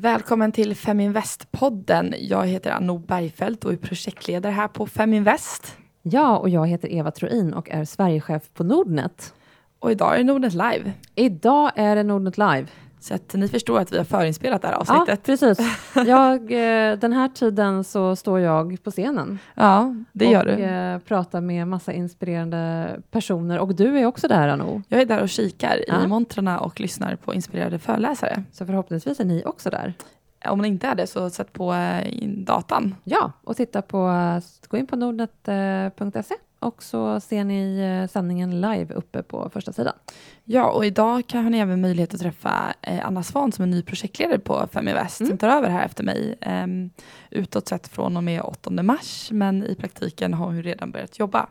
Välkommen 0.00 0.52
till 0.52 0.74
Feminvest-podden. 0.74 2.14
Jag 2.18 2.46
heter 2.46 2.70
Anno 2.70 2.98
Bergfeldt 2.98 3.64
och 3.64 3.72
är 3.72 3.76
projektledare 3.76 4.52
här 4.52 4.68
på 4.68 4.86
Feminvest. 4.86 5.76
Ja, 6.02 6.38
och 6.38 6.48
jag 6.48 6.66
heter 6.66 6.92
Eva 6.92 7.10
Troin 7.10 7.54
och 7.54 7.70
är 7.70 7.84
Sverigechef 7.84 8.42
på 8.54 8.64
Nordnet. 8.64 9.34
Och 9.78 9.90
idag 9.90 10.14
är 10.14 10.18
det 10.18 10.24
Nordnet 10.24 10.52
Live. 10.52 10.92
Idag 11.14 11.72
är 11.76 11.96
det 11.96 12.02
Nordnet 12.02 12.38
Live. 12.38 12.66
Så 13.00 13.14
att 13.14 13.34
ni 13.34 13.48
förstår 13.48 13.80
att 13.80 13.92
vi 13.92 13.96
har 13.98 14.04
förinspelat 14.04 14.62
det 14.62 14.68
här 14.68 14.74
avsnittet. 14.74 15.08
Ja, 15.08 15.16
precis. 15.24 15.58
Jag, 16.06 16.52
eh, 16.52 16.98
den 16.98 17.12
här 17.12 17.28
tiden 17.28 17.84
så 17.84 18.16
står 18.16 18.40
jag 18.40 18.82
på 18.82 18.90
scenen. 18.90 19.38
Ja, 19.54 19.94
det 20.12 20.26
och, 20.26 20.32
gör 20.32 20.44
du. 20.44 20.52
Eh, 20.52 20.98
pratar 20.98 21.40
med 21.40 21.68
massa 21.68 21.92
inspirerande 21.92 22.90
personer. 23.10 23.58
Och 23.58 23.74
du 23.74 23.98
är 23.98 24.06
också 24.06 24.28
där, 24.28 24.48
Anno. 24.48 24.82
Jag 24.88 25.00
är 25.00 25.06
där 25.06 25.22
och 25.22 25.28
kikar 25.28 25.84
Ja. 25.88 26.04
i 26.04 26.06
montrarna 26.06 26.60
och 26.60 26.80
lyssnar 26.80 27.16
på 27.16 27.34
inspirerade 27.34 27.78
föreläsare. 27.78 28.42
Så 28.52 28.66
förhoppningsvis 28.66 29.20
är 29.20 29.24
ni 29.24 29.42
också 29.46 29.70
där. 29.70 29.94
Om 30.44 30.58
man 30.58 30.64
inte 30.64 30.86
är 30.86 30.94
det, 30.94 31.06
så 31.06 31.30
sätt 31.30 31.52
på 31.52 31.72
eh, 31.74 32.28
datan. 32.28 32.94
Ja, 33.04 33.32
och 33.44 33.56
titta 33.56 33.82
på, 33.82 34.12
gå 34.68 34.76
in 34.76 34.86
på 34.86 34.96
nordnet.se 34.96 36.34
och 36.58 36.82
så 36.82 37.20
ser 37.20 37.44
ni 37.44 37.78
eh, 37.78 38.08
sändningen 38.08 38.60
live 38.60 38.94
uppe 38.94 39.22
på 39.22 39.50
första 39.52 39.72
sidan. 39.72 39.94
Ja, 40.44 40.70
och 40.70 40.86
idag 40.86 41.26
kan 41.26 41.42
har 41.44 41.50
ni 41.50 41.58
även 41.58 41.80
möjlighet 41.80 42.14
att 42.14 42.20
träffa 42.20 42.74
eh, 42.82 43.06
Anna 43.06 43.22
Svan 43.22 43.52
som 43.52 43.62
är 43.62 43.66
ny 43.66 43.82
projektledare 43.82 44.38
på 44.38 44.68
Feminvest 44.72 45.20
Mm. 45.20 45.28
som 45.28 45.38
tar 45.38 45.48
över 45.48 45.68
här 45.68 45.84
efter 45.84 46.04
mig. 46.04 46.38
Um, 46.64 46.90
utåt 47.30 47.68
sett 47.68 47.88
från 47.88 48.16
och 48.16 48.24
med 48.24 48.42
8 48.42 48.70
mars, 48.70 49.28
men 49.32 49.64
i 49.64 49.74
praktiken 49.74 50.34
har 50.34 50.46
hon 50.46 50.62
redan 50.62 50.90
börjat 50.90 51.18
jobba. 51.18 51.46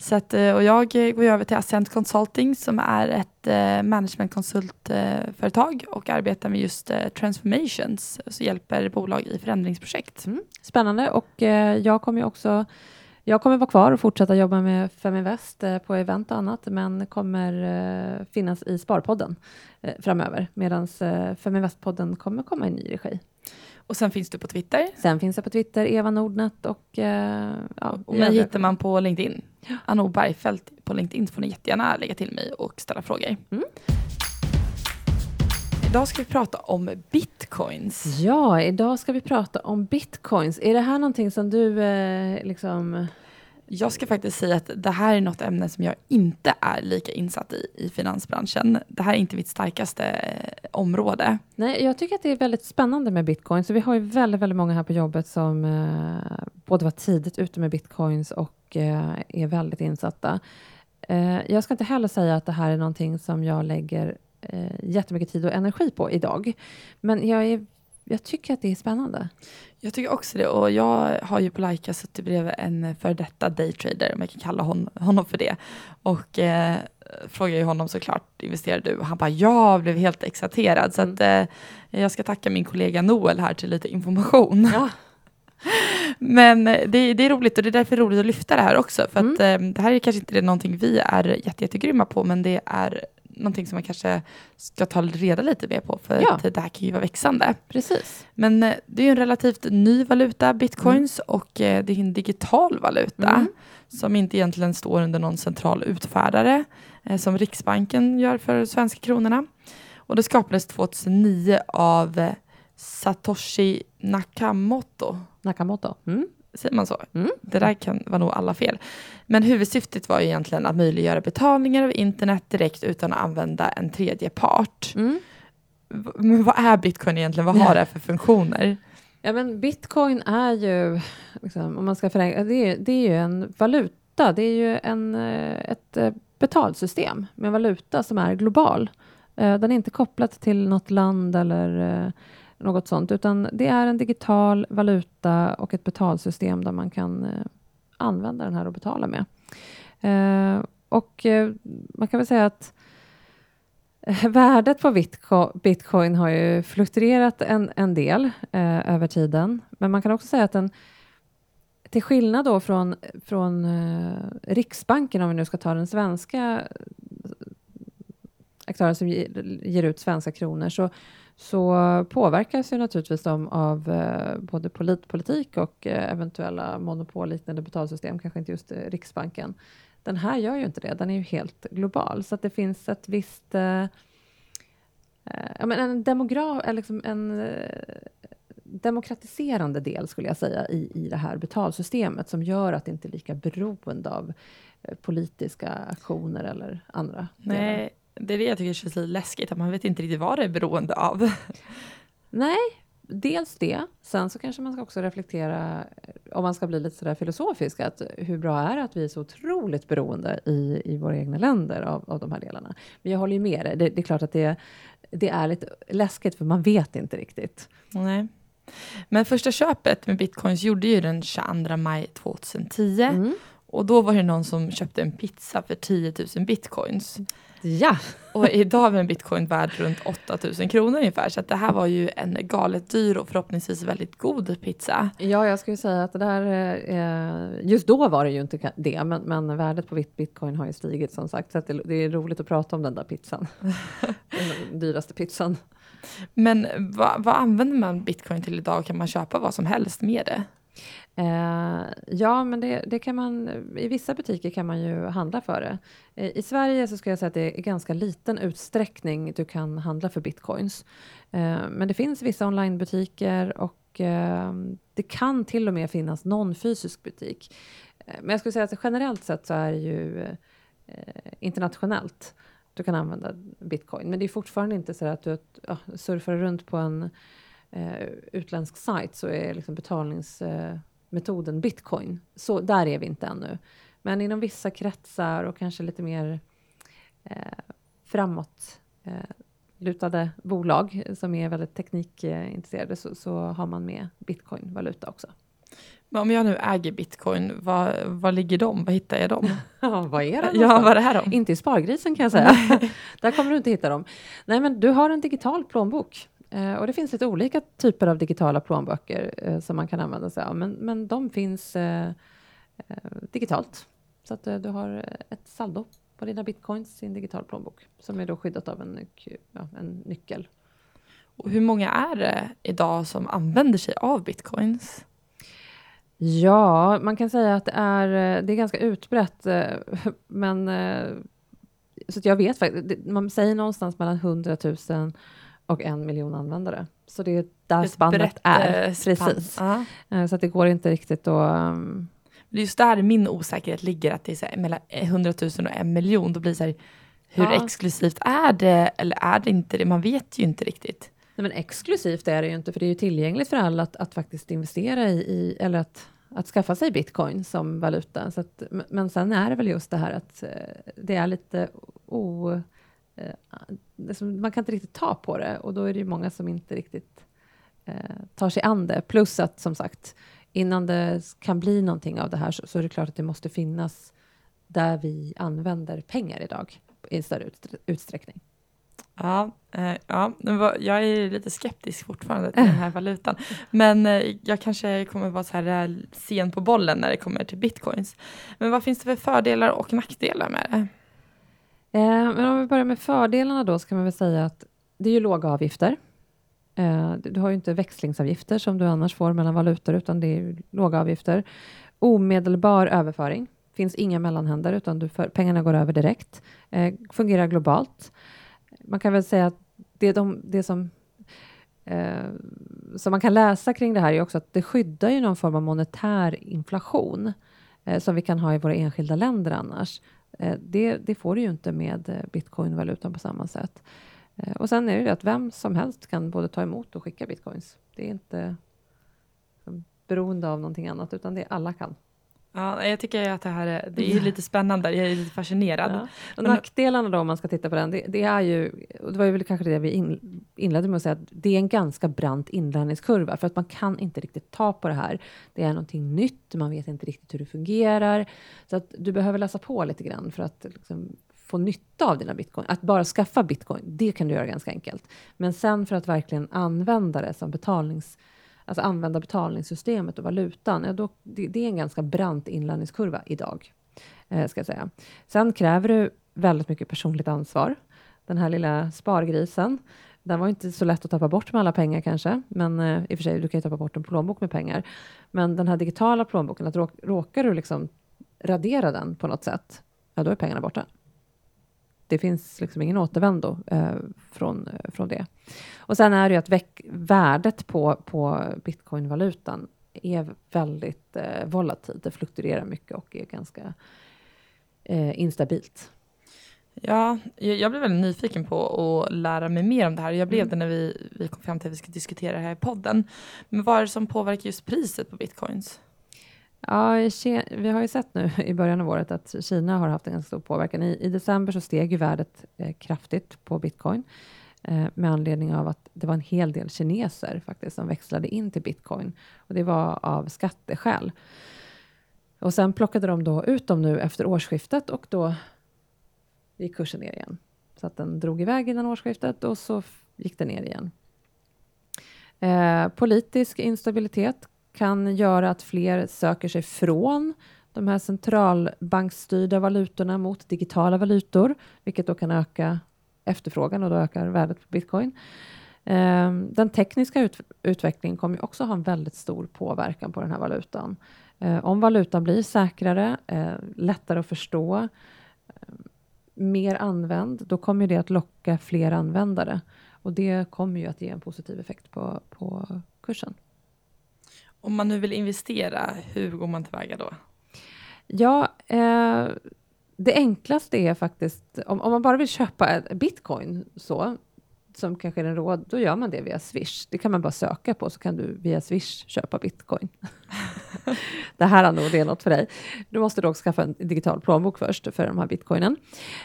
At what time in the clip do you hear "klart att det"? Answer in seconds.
214.02-214.56, 372.88-373.22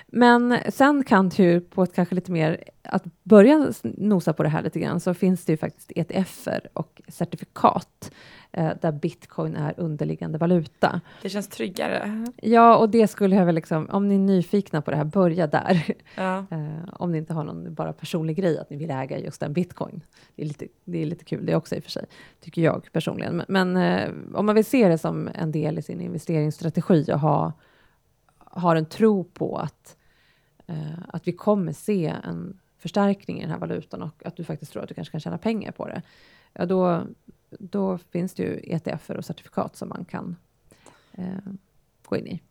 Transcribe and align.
Men 0.08 0.58
sen 0.70 1.03
kan 1.03 1.30
du 1.30 1.62
på 1.62 1.84
ett 1.84 1.96
kanske 1.96 2.15
lite 2.15 2.32
mer, 2.32 2.63
att 2.84 3.03
börja 3.24 3.72
nosa 3.84 4.34
på 4.34 4.44
det 4.44 4.50
här 4.50 4.62
lite 4.62 4.80
grann, 4.80 5.00
så 5.00 5.13
finns 5.13 5.46
det 5.46 5.53
ju 5.53 5.58
faktiskt 5.58 5.92
ETFer 5.96 6.68
och 6.74 7.01
certifikat 7.08 8.12
eh, 8.53 8.72
där 8.81 8.91
bitcoin 8.91 9.55
är 9.55 9.74
underliggande 9.77 10.38
valuta. 10.38 11.01
Det 11.22 11.29
känns 11.29 11.48
tryggare. 11.48 12.25
Ja, 12.41 12.77
och 12.77 12.89
det 12.89 13.07
skulle 13.07 13.36
jag 13.36 13.45
väl 13.45 13.55
liksom, 13.55 13.89
om 13.89 14.07
ni 14.07 14.15
är 14.15 14.19
nyfikna 14.19 14.81
på 14.81 14.91
det 14.91 14.98
här, 14.98 15.03
börja 15.03 15.48
där. 15.48 15.83
Ja. 16.15 16.38
Eh, 16.51 16.93
om 16.93 17.12
ni 17.12 17.17
inte 17.17 17.33
har 17.33 17.43
någon 17.43 17.74
bara 17.74 17.93
personlig 17.93 18.36
grej 18.36 18.60
att 18.60 18.69
ni 18.69 18.77
vill 18.77 18.91
äga 18.91 19.19
just 19.19 19.43
en 19.43 19.53
bitcoin. 19.53 20.03
Det 20.36 20.41
är 20.41 20.45
lite, 20.45 20.67
det 20.86 21.01
är 21.01 21.05
lite 21.05 21.25
kul 21.25 21.45
det 21.45 21.55
också 21.55 21.75
i 21.75 21.79
och 21.79 21.83
för 21.83 21.91
sig, 21.91 22.05
tycker 22.39 22.62
jag 22.62 22.89
personligen. 22.91 23.38
Men, 23.38 23.45
men 23.50 23.77
eh, 23.77 24.12
om 24.33 24.45
man 24.45 24.55
vill 24.55 24.65
se 24.65 24.88
det 24.88 24.98
som 24.98 25.29
en 25.36 25.51
del 25.51 25.77
i 25.77 25.81
sin 25.81 26.01
investeringsstrategi 26.01 27.05
och 27.13 27.19
ha, 27.19 27.53
har 28.38 28.75
en 28.75 28.86
tro 28.86 29.24
på 29.24 29.57
att, 29.57 29.98
eh, 30.67 31.00
att 31.07 31.27
vi 31.27 31.31
kommer 31.31 31.72
se 31.72 32.13
en 32.24 32.60
förstärkning 32.77 33.38
i 33.38 33.41
den 33.41 33.51
här 33.51 33.60
valutan 33.60 34.01
och 34.01 34.25
att 34.25 34.36
du 34.36 34.43
faktiskt 34.43 34.72
tror 34.72 34.83
att 34.83 34.89
du 34.89 34.95
kanske 34.95 35.12
kan 35.12 35.19
tjäna 35.19 35.38
pengar 35.38 35.72
på 35.72 35.88
det, 35.88 36.01
ja 36.53 36.65
då, 36.65 37.03
då 37.60 37.98
finns 37.98 38.33
det 38.33 38.43
ju 38.43 38.60
ETFer 38.63 39.17
och 39.17 39.25
certifikat 39.25 39.75
som 39.75 39.89
man 39.89 40.05
kan 40.05 40.36
eh, 41.12 41.53
gå 42.05 42.17
in 42.17 42.27
i. 42.27 42.41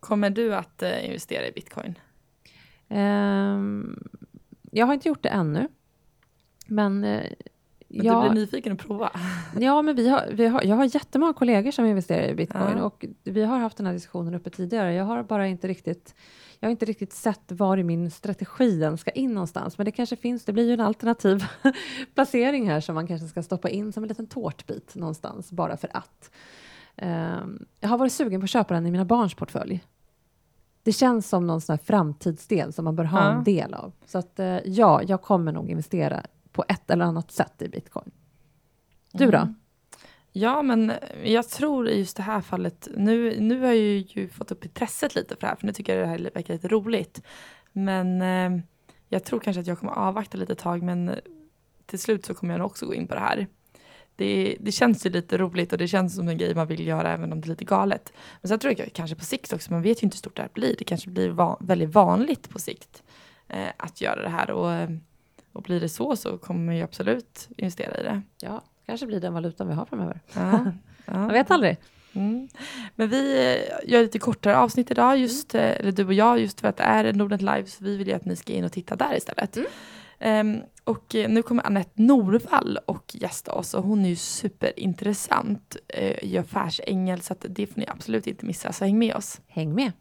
Kommer 0.00 0.30
du 0.30 0.54
att 0.54 0.82
eh, 0.82 1.06
investera 1.06 1.46
i 1.46 1.52
bitcoin? 1.52 1.94
Um, 2.88 4.08
jag 4.72 4.86
har 4.86 4.94
inte 4.94 5.08
gjort 5.08 5.22
det 5.22 5.28
ännu. 5.28 5.68
Men, 6.66 7.04
eh, 7.04 7.22
men 7.88 8.06
jag, 8.06 8.24
du 8.24 8.30
blir 8.30 8.40
nyfiken 8.40 8.72
att 8.72 8.78
prova? 8.78 9.12
Ja, 9.60 9.82
men 9.82 9.96
vi 9.96 10.08
har, 10.08 10.28
vi 10.32 10.46
har, 10.46 10.62
jag 10.64 10.76
har 10.76 10.94
jättemånga 10.94 11.32
kollegor 11.32 11.70
som 11.70 11.84
investerar 11.86 12.28
i 12.28 12.34
bitcoin 12.34 12.76
Ja. 12.78 12.82
och 12.84 13.04
vi 13.24 13.44
har 13.44 13.58
haft 13.58 13.76
den 13.76 13.86
här 13.86 13.92
diskussionen 13.92 14.34
uppe 14.34 14.50
tidigare. 14.50 14.94
Jag 14.94 15.04
har 15.04 15.22
bara 15.22 15.46
inte 15.46 15.68
riktigt 15.68 16.14
jag 16.60 16.66
har 16.68 16.70
inte 16.70 16.84
riktigt 16.86 17.12
sett 17.12 17.52
var 17.52 17.76
i 17.76 17.84
min 17.84 18.10
strategi 18.10 18.78
den 18.78 18.98
ska 18.98 19.10
in 19.10 19.34
någonstans, 19.34 19.78
men 19.78 19.84
det 19.84 19.90
kanske 19.90 20.16
finns. 20.16 20.44
Det 20.44 20.52
blir 20.52 20.66
ju 20.66 20.72
en 20.74 20.80
alternativ 20.80 21.44
placering 22.14 22.68
här 22.70 22.80
som 22.80 22.94
man 22.94 23.06
kanske 23.06 23.28
ska 23.28 23.42
stoppa 23.42 23.68
in 23.68 23.92
som 23.92 24.02
en 24.02 24.08
liten 24.08 24.26
tårtbit 24.26 24.94
någonstans 24.94 25.52
bara 25.52 25.76
för 25.76 25.90
att. 25.96 26.30
Ehm, 26.96 27.66
jag 27.80 27.88
har 27.88 27.98
varit 27.98 28.12
sugen 28.12 28.40
på 28.40 28.44
att 28.44 28.50
köpa 28.50 28.74
den 28.74 28.86
i 28.86 28.90
mina 28.90 29.04
barns 29.04 29.34
portfölj. 29.34 29.84
Det 30.82 30.92
känns 30.92 31.28
som 31.28 31.46
någon 31.46 31.60
sån 31.60 31.72
här 31.72 31.84
framtidsdel 31.84 32.72
som 32.72 32.84
man 32.84 32.96
bör 32.96 33.04
ha 33.04 33.18
Ja. 33.24 33.32
en 33.32 33.44
del 33.44 33.74
av. 33.74 33.92
Så 34.06 34.18
att 34.18 34.38
eh, 34.38 34.58
ja, 34.64 35.02
jag 35.02 35.22
kommer 35.22 35.52
nog 35.52 35.70
investera 35.70 36.22
på 36.52 36.64
ett 36.68 36.90
eller 36.90 37.04
annat 37.04 37.30
sätt 37.32 37.62
i 37.62 37.68
bitcoin. 37.68 38.10
Du 39.12 39.30
då? 39.30 39.38
Mm. 39.38 39.54
Ja, 40.38 40.62
men 40.62 40.92
jag 41.24 41.48
tror 41.48 41.88
i 41.88 41.98
just 41.98 42.16
det 42.16 42.22
här 42.22 42.40
fallet, 42.40 42.88
nu, 42.96 43.40
nu 43.40 43.60
har 43.60 43.66
jag 43.66 43.76
ju, 43.76 44.04
ju 44.08 44.28
fått 44.28 44.50
upp 44.50 44.64
intresset 44.64 45.14
lite 45.14 45.34
för 45.34 45.40
det 45.40 45.46
här, 45.46 45.56
för 45.56 45.66
nu 45.66 45.72
tycker 45.72 45.96
jag 45.96 46.02
det 46.02 46.10
här 46.10 46.30
verkar 46.34 46.54
lite 46.54 46.68
roligt. 46.68 47.22
Men 47.72 48.22
eh, 48.22 48.62
jag 49.08 49.24
tror 49.24 49.40
kanske 49.40 49.60
att 49.60 49.66
jag 49.66 49.78
kommer 49.78 49.92
avvakta 49.92 50.38
lite 50.38 50.54
tag, 50.54 50.82
men 50.82 51.14
till 51.86 51.98
slut 51.98 52.24
så 52.24 52.34
kommer 52.34 52.54
jag 52.54 52.58
nog 52.58 52.66
också 52.66 52.86
gå 52.86 52.94
in 52.94 53.06
på 53.06 53.14
det 53.14 53.20
här. 53.20 53.46
Det, 54.16 54.56
det 54.60 54.72
känns 54.72 55.06
ju 55.06 55.10
lite 55.10 55.38
roligt 55.38 55.72
och 55.72 55.78
det 55.78 55.88
känns 55.88 56.16
som 56.16 56.28
en 56.28 56.38
grej 56.38 56.54
man 56.54 56.66
vill 56.66 56.86
göra 56.86 57.12
även 57.12 57.32
om 57.32 57.40
det 57.40 57.46
är 57.46 57.50
lite 57.50 57.64
galet. 57.64 58.12
Men 58.40 58.48
sen 58.48 58.58
tror 58.58 58.74
jag 58.78 58.92
kanske 58.92 59.16
på 59.16 59.24
sikt 59.24 59.52
också, 59.52 59.72
man 59.72 59.82
vet 59.82 60.02
ju 60.02 60.04
inte 60.04 60.14
hur 60.14 60.18
stort 60.18 60.36
det 60.36 60.42
här 60.42 60.50
blir. 60.52 60.74
Det 60.78 60.84
kanske 60.84 61.10
blir 61.10 61.28
va- 61.28 61.58
väldigt 61.60 61.94
vanligt 61.94 62.48
på 62.48 62.58
sikt 62.58 63.02
eh, 63.48 63.68
att 63.76 64.00
göra 64.00 64.22
det 64.22 64.28
här 64.28 64.50
och, 64.50 64.88
och 65.52 65.62
blir 65.62 65.80
det 65.80 65.88
så 65.88 66.16
så 66.16 66.38
kommer 66.38 66.66
man 66.66 66.76
ju 66.76 66.82
absolut 66.82 67.48
investera 67.56 68.00
i 68.00 68.02
det. 68.02 68.22
Ja, 68.42 68.62
kanske 68.88 69.06
blir 69.06 69.20
den 69.20 69.34
valutan 69.34 69.68
vi 69.68 69.74
har 69.74 69.84
framöver. 69.84 70.20
Ja, 70.34 70.64
ja. 71.06 71.22
Jag 71.22 71.32
vet 71.32 71.50
aldrig. 71.50 71.76
Mm. 72.12 72.48
Men 72.96 73.08
vi 73.08 73.54
eh, 73.54 73.90
gör 73.90 74.02
lite 74.02 74.18
kortare 74.18 74.56
avsnitt 74.56 74.90
idag, 74.90 75.18
just, 75.18 75.54
eh, 75.54 75.62
eller 75.62 75.92
du 75.92 76.06
och 76.06 76.14
jag, 76.14 76.40
just 76.40 76.60
för 76.60 76.68
att 76.68 76.76
det 76.76 76.82
är 76.82 77.12
Nordnet 77.12 77.42
Live, 77.42 77.66
så 77.66 77.84
vi 77.84 77.96
vill 77.96 78.08
ju 78.08 78.14
att 78.14 78.24
ni 78.24 78.36
ska 78.36 78.52
in 78.52 78.64
och 78.64 78.72
titta 78.72 78.96
där 78.96 79.16
istället. 79.16 79.58
Ehm, 80.18 80.60
och 80.84 81.14
eh, 81.14 81.28
nu 81.28 81.42
kommer 81.42 81.66
Anette 81.66 82.02
Norvall 82.02 82.78
och 82.86 83.14
gästa 83.14 83.52
oss 83.52 83.74
och 83.74 83.84
hon 83.84 84.04
är 84.04 84.08
ju 84.08 84.16
superintressant 84.16 85.76
eh, 85.88 86.24
i 86.24 86.38
affärsängel 86.38 87.20
så 87.20 87.32
att 87.32 87.46
det 87.48 87.66
får 87.66 87.80
ni 87.80 87.86
absolut 87.88 88.26
inte 88.26 88.46
missa, 88.46 88.72
så 88.72 88.84
häng 88.84 88.98
med 88.98 89.14
oss. 89.14 89.40
Häng 89.46 89.74
med. 89.74 89.92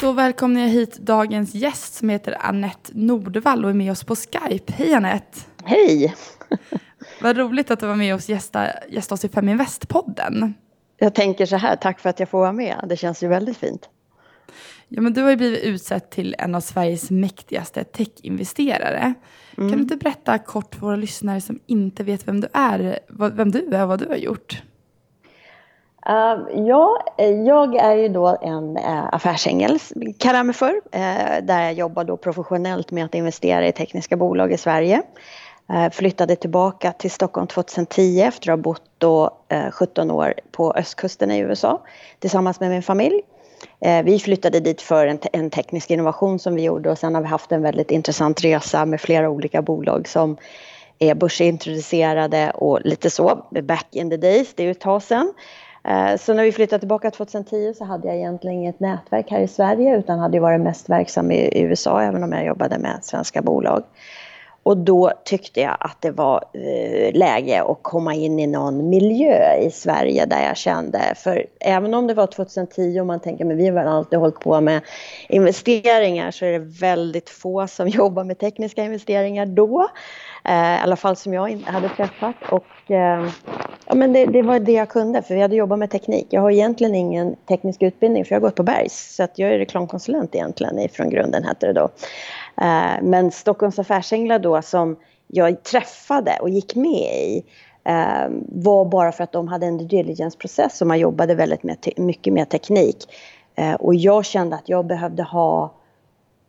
Då 0.00 0.12
välkomnar 0.12 0.60
jag 0.60 0.68
hit 0.68 0.98
dagens 0.98 1.54
gäst 1.54 1.94
som 1.94 2.08
heter 2.08 2.36
Anette 2.40 2.92
Nordvall 2.94 3.64
och 3.64 3.70
är 3.70 3.74
med 3.74 3.92
oss 3.92 4.04
på 4.04 4.16
Skype. 4.16 4.72
Hej 4.72 4.94
Anette! 4.94 5.55
Hej! 5.66 6.14
Vad 7.22 7.36
roligt 7.36 7.70
att 7.70 7.80
du 7.80 7.86
var 7.86 7.94
med 7.96 8.14
oss 8.14 8.28
gästa, 8.28 8.66
gästa 8.88 9.14
oss 9.14 9.24
i 9.24 9.28
Feminvest-podden. 9.28 10.54
Jag 10.98 11.14
tänker 11.14 11.46
så 11.46 11.56
här, 11.56 11.76
tack 11.76 12.00
för 12.00 12.10
att 12.10 12.20
jag 12.20 12.28
får 12.28 12.38
vara 12.38 12.52
med. 12.52 12.84
Det 12.88 12.96
känns 12.96 13.22
ju 13.22 13.28
väldigt 13.28 13.56
fint. 13.56 13.88
Ja, 14.88 15.00
men 15.02 15.12
du 15.12 15.22
har 15.22 15.30
ju 15.30 15.36
blivit 15.36 15.64
utsedd 15.64 16.10
till 16.10 16.34
en 16.38 16.54
av 16.54 16.60
Sveriges 16.60 17.10
mäktigaste 17.10 17.84
techinvesterare. 17.84 19.14
Kan 19.56 19.68
du 19.68 19.78
inte 19.78 19.96
berätta 19.96 20.38
kort 20.38 20.74
för 20.74 20.80
våra 20.80 20.96
lyssnare 20.96 21.40
som 21.40 21.60
inte 21.66 22.04
vet 22.04 22.28
vem 22.28 22.40
du 22.40 22.48
är, 22.52 22.98
vem 23.08 23.50
du 23.50 23.74
är 23.74 23.82
och 23.82 23.88
vad 23.88 23.98
du 23.98 24.06
har 24.08 24.16
gjort? 24.16 24.62
Uh, 26.08 26.66
ja, 26.66 27.02
jag 27.46 27.76
är 27.76 27.94
ju 27.94 28.08
då 28.08 28.38
en 28.42 28.76
uh, 28.76 29.14
affärsängel, 29.14 29.78
kallar 30.18 30.38
jag 30.38 30.46
mig 30.46 30.54
för, 30.54 30.80
eh, 30.92 31.42
där 31.42 31.62
jag 31.62 31.72
jobbar 31.72 32.04
då 32.04 32.16
professionellt 32.16 32.90
med 32.90 33.04
att 33.04 33.14
investera 33.14 33.68
i 33.68 33.72
tekniska 33.72 34.16
bolag 34.16 34.52
i 34.52 34.56
Sverige. 34.56 35.02
Eh, 35.72 35.90
flyttade 35.90 36.36
tillbaka 36.36 36.92
till 36.92 37.10
Stockholm 37.10 37.46
2010 37.46 38.20
efter 38.20 38.52
att 38.52 38.58
ha 38.58 38.62
bott 38.62 38.90
då, 38.98 39.30
eh, 39.48 39.70
17 39.70 40.10
år 40.10 40.34
på 40.50 40.72
östkusten 40.72 41.30
i 41.30 41.38
USA 41.38 41.82
tillsammans 42.18 42.60
med 42.60 42.70
min 42.70 42.82
familj. 42.82 43.20
Eh, 43.80 44.02
vi 44.02 44.18
flyttade 44.18 44.60
dit 44.60 44.82
för 44.82 45.06
en, 45.06 45.18
en 45.32 45.50
teknisk 45.50 45.90
innovation 45.90 46.38
som 46.38 46.54
vi 46.54 46.62
gjorde 46.62 46.90
och 46.90 46.98
sen 46.98 47.14
har 47.14 47.22
vi 47.22 47.28
haft 47.28 47.52
en 47.52 47.62
väldigt 47.62 47.90
intressant 47.90 48.44
resa 48.44 48.84
med 48.84 49.00
flera 49.00 49.30
olika 49.30 49.62
bolag 49.62 50.08
som 50.08 50.36
är 50.98 51.14
börsintroducerade 51.14 52.50
och 52.50 52.80
lite 52.84 53.10
så, 53.10 53.46
back 53.62 53.86
in 53.90 54.10
the 54.10 54.16
days, 54.16 54.54
det 54.54 54.62
är 54.62 54.64
ju 54.64 54.70
ett 54.70 54.80
tag 54.80 55.02
sedan. 55.02 55.32
Så 56.18 56.34
när 56.34 56.42
vi 56.42 56.52
flyttade 56.52 56.78
tillbaka 56.78 57.10
2010 57.10 57.74
så 57.78 57.84
hade 57.84 58.08
jag 58.08 58.16
egentligen 58.16 58.56
inget 58.56 58.80
nätverk 58.80 59.30
här 59.30 59.40
i 59.40 59.48
Sverige 59.48 59.98
utan 59.98 60.18
hade 60.18 60.40
varit 60.40 60.60
mest 60.60 60.88
verksam 60.88 61.30
i 61.32 61.60
USA 61.60 62.02
även 62.02 62.24
om 62.24 62.32
jag 62.32 62.46
jobbade 62.46 62.78
med 62.78 62.98
svenska 63.02 63.42
bolag. 63.42 63.82
Och 64.66 64.76
då 64.76 65.12
tyckte 65.24 65.60
jag 65.60 65.76
att 65.80 65.96
det 66.00 66.10
var 66.10 66.44
eh, 66.52 67.14
läge 67.14 67.62
att 67.62 67.78
komma 67.82 68.14
in 68.14 68.40
i 68.40 68.46
någon 68.46 68.88
miljö 68.88 69.54
i 69.54 69.70
Sverige 69.70 70.26
där 70.26 70.42
jag 70.46 70.56
kände, 70.56 71.00
för 71.16 71.46
även 71.60 71.94
om 71.94 72.06
det 72.06 72.14
var 72.14 72.26
2010 72.26 73.00
och 73.00 73.06
man 73.06 73.20
tänker 73.20 73.44
men 73.44 73.56
vi 73.56 73.66
har 73.66 73.74
väl 73.74 73.88
alltid 73.88 74.18
hållit 74.18 74.40
på 74.40 74.60
med 74.60 74.80
investeringar 75.28 76.30
så 76.30 76.44
är 76.44 76.52
det 76.52 76.58
väldigt 76.58 77.30
få 77.30 77.66
som 77.66 77.88
jobbar 77.88 78.24
med 78.24 78.38
tekniska 78.38 78.84
investeringar 78.84 79.46
då. 79.46 79.88
Eh, 80.44 80.76
I 80.76 80.78
alla 80.82 80.96
fall 80.96 81.16
som 81.16 81.34
jag 81.34 81.62
hade 81.66 81.88
träffat. 81.88 82.36
Och, 82.50 82.90
eh, 82.90 83.28
ja, 83.86 83.94
men 83.94 84.12
det, 84.12 84.26
det 84.26 84.42
var 84.42 84.58
det 84.58 84.72
jag 84.72 84.88
kunde 84.88 85.22
för 85.22 85.34
vi 85.34 85.40
hade 85.40 85.56
jobbat 85.56 85.78
med 85.78 85.90
teknik. 85.90 86.26
Jag 86.30 86.40
har 86.40 86.50
egentligen 86.50 86.94
ingen 86.94 87.36
teknisk 87.48 87.82
utbildning 87.82 88.24
för 88.24 88.34
jag 88.34 88.40
har 88.40 88.48
gått 88.48 88.56
på 88.56 88.62
Bergs 88.62 89.14
så 89.16 89.22
att 89.22 89.38
jag 89.38 89.50
är 89.50 89.58
reklamkonsulent 89.58 90.34
egentligen 90.34 90.88
från 90.88 91.10
grunden 91.10 91.44
hette 91.44 91.66
det 91.66 91.72
då. 91.72 91.88
Eh, 92.60 93.02
men 93.02 93.30
Stockholms 93.30 93.78
affärsänglar 93.78 94.38
då 94.38 94.62
som 94.62 94.96
jag 95.26 95.62
träffade 95.62 96.38
och 96.40 96.50
gick 96.50 96.74
med 96.74 97.16
i 97.16 97.44
eh, 97.84 98.28
var 98.48 98.84
bara 98.84 99.12
för 99.12 99.24
att 99.24 99.32
de 99.32 99.48
hade 99.48 99.66
en 99.66 99.78
due 99.78 99.88
diligence-process 99.88 100.80
och 100.80 100.86
man 100.86 100.98
jobbade 100.98 101.34
väldigt 101.34 101.62
med 101.62 101.76
mycket 101.96 102.32
med 102.32 102.48
teknik. 102.48 102.96
Eh, 103.54 103.74
och 103.74 103.94
jag 103.94 104.24
kände 104.24 104.56
att 104.56 104.68
jag 104.68 104.86
behövde 104.86 105.22
ha 105.22 105.74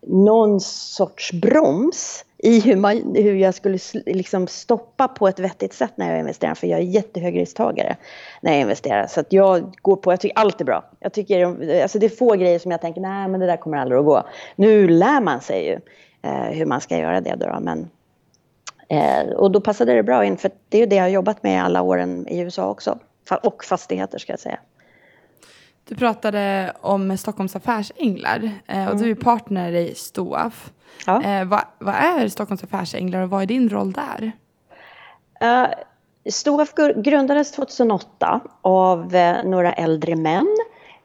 någon 0.09 0.59
sorts 0.59 1.31
broms 1.33 2.25
i 2.37 2.59
hur, 2.59 2.75
man, 2.75 3.15
hur 3.15 3.35
jag 3.35 3.53
skulle 3.53 3.77
liksom 4.05 4.47
stoppa 4.47 5.07
på 5.07 5.27
ett 5.27 5.39
vettigt 5.39 5.73
sätt 5.73 5.93
när 5.95 6.09
jag 6.09 6.19
investerar. 6.19 6.55
För 6.55 6.67
jag 6.67 6.79
är 6.79 6.83
jättehögrisktagare 6.83 7.95
när 8.41 8.51
jag 8.51 8.61
investerar. 8.61 9.07
Så 9.07 9.19
att 9.19 9.33
jag 9.33 9.75
går 9.81 9.95
på, 9.95 10.11
jag 10.11 10.19
tycker 10.19 10.37
allt 10.37 10.61
är 10.61 10.65
bra. 10.65 10.83
Jag 10.99 11.13
tycker, 11.13 11.45
alltså 11.81 11.99
det 11.99 12.05
är 12.05 12.09
få 12.09 12.35
grejer 12.35 12.59
som 12.59 12.71
jag 12.71 12.81
tänker, 12.81 13.01
nej 13.01 13.27
men 13.27 13.39
det 13.39 13.45
där 13.45 13.57
kommer 13.57 13.77
aldrig 13.77 13.99
att 13.99 14.05
gå. 14.05 14.23
Nu 14.55 14.87
lär 14.87 15.21
man 15.21 15.41
sig 15.41 15.67
ju. 15.67 15.79
Eh, 16.21 16.57
hur 16.57 16.65
man 16.65 16.81
ska 16.81 16.97
göra 16.97 17.21
det 17.21 17.35
då. 17.35 17.57
Men, 17.61 17.89
eh, 18.89 19.33
och 19.35 19.51
då 19.51 19.61
passade 19.61 19.93
det 19.93 20.03
bra 20.03 20.25
in 20.25 20.37
för 20.37 20.51
det 20.69 20.77
är 20.77 20.81
ju 20.81 20.87
det 20.87 20.95
jag 20.95 21.03
har 21.03 21.09
jobbat 21.09 21.43
med 21.43 21.63
alla 21.63 21.81
åren 21.81 22.27
i 22.27 22.39
USA 22.39 22.69
också. 22.69 22.99
Och 23.43 23.63
fastigheter 23.63 24.17
ska 24.17 24.33
jag 24.33 24.39
säga. 24.39 24.59
Du 25.87 25.95
pratade 25.95 26.73
om 26.81 27.17
Stockholms 27.17 27.55
affärsänglar 27.55 28.51
och 28.89 28.97
du 28.97 29.03
är 29.03 29.05
mm. 29.05 29.15
partner 29.15 29.71
i 29.71 29.95
Stoaf. 29.95 30.71
Ja. 31.05 31.23
Eh, 31.23 31.45
vad, 31.45 31.61
vad, 31.79 31.95
är 31.95 32.27
Stockholms 32.27 32.63
affärsänglar 32.63 33.21
och 33.21 33.29
vad 33.29 33.41
är 33.41 33.45
din 33.45 33.69
roll 33.69 33.91
där? 33.93 34.31
Uh, 35.43 35.67
Stoaf 36.29 36.73
grundades 36.95 37.51
2008 37.51 38.39
av 38.61 39.15
uh, 39.15 39.43
några 39.45 39.73
äldre 39.73 40.15
män 40.15 40.57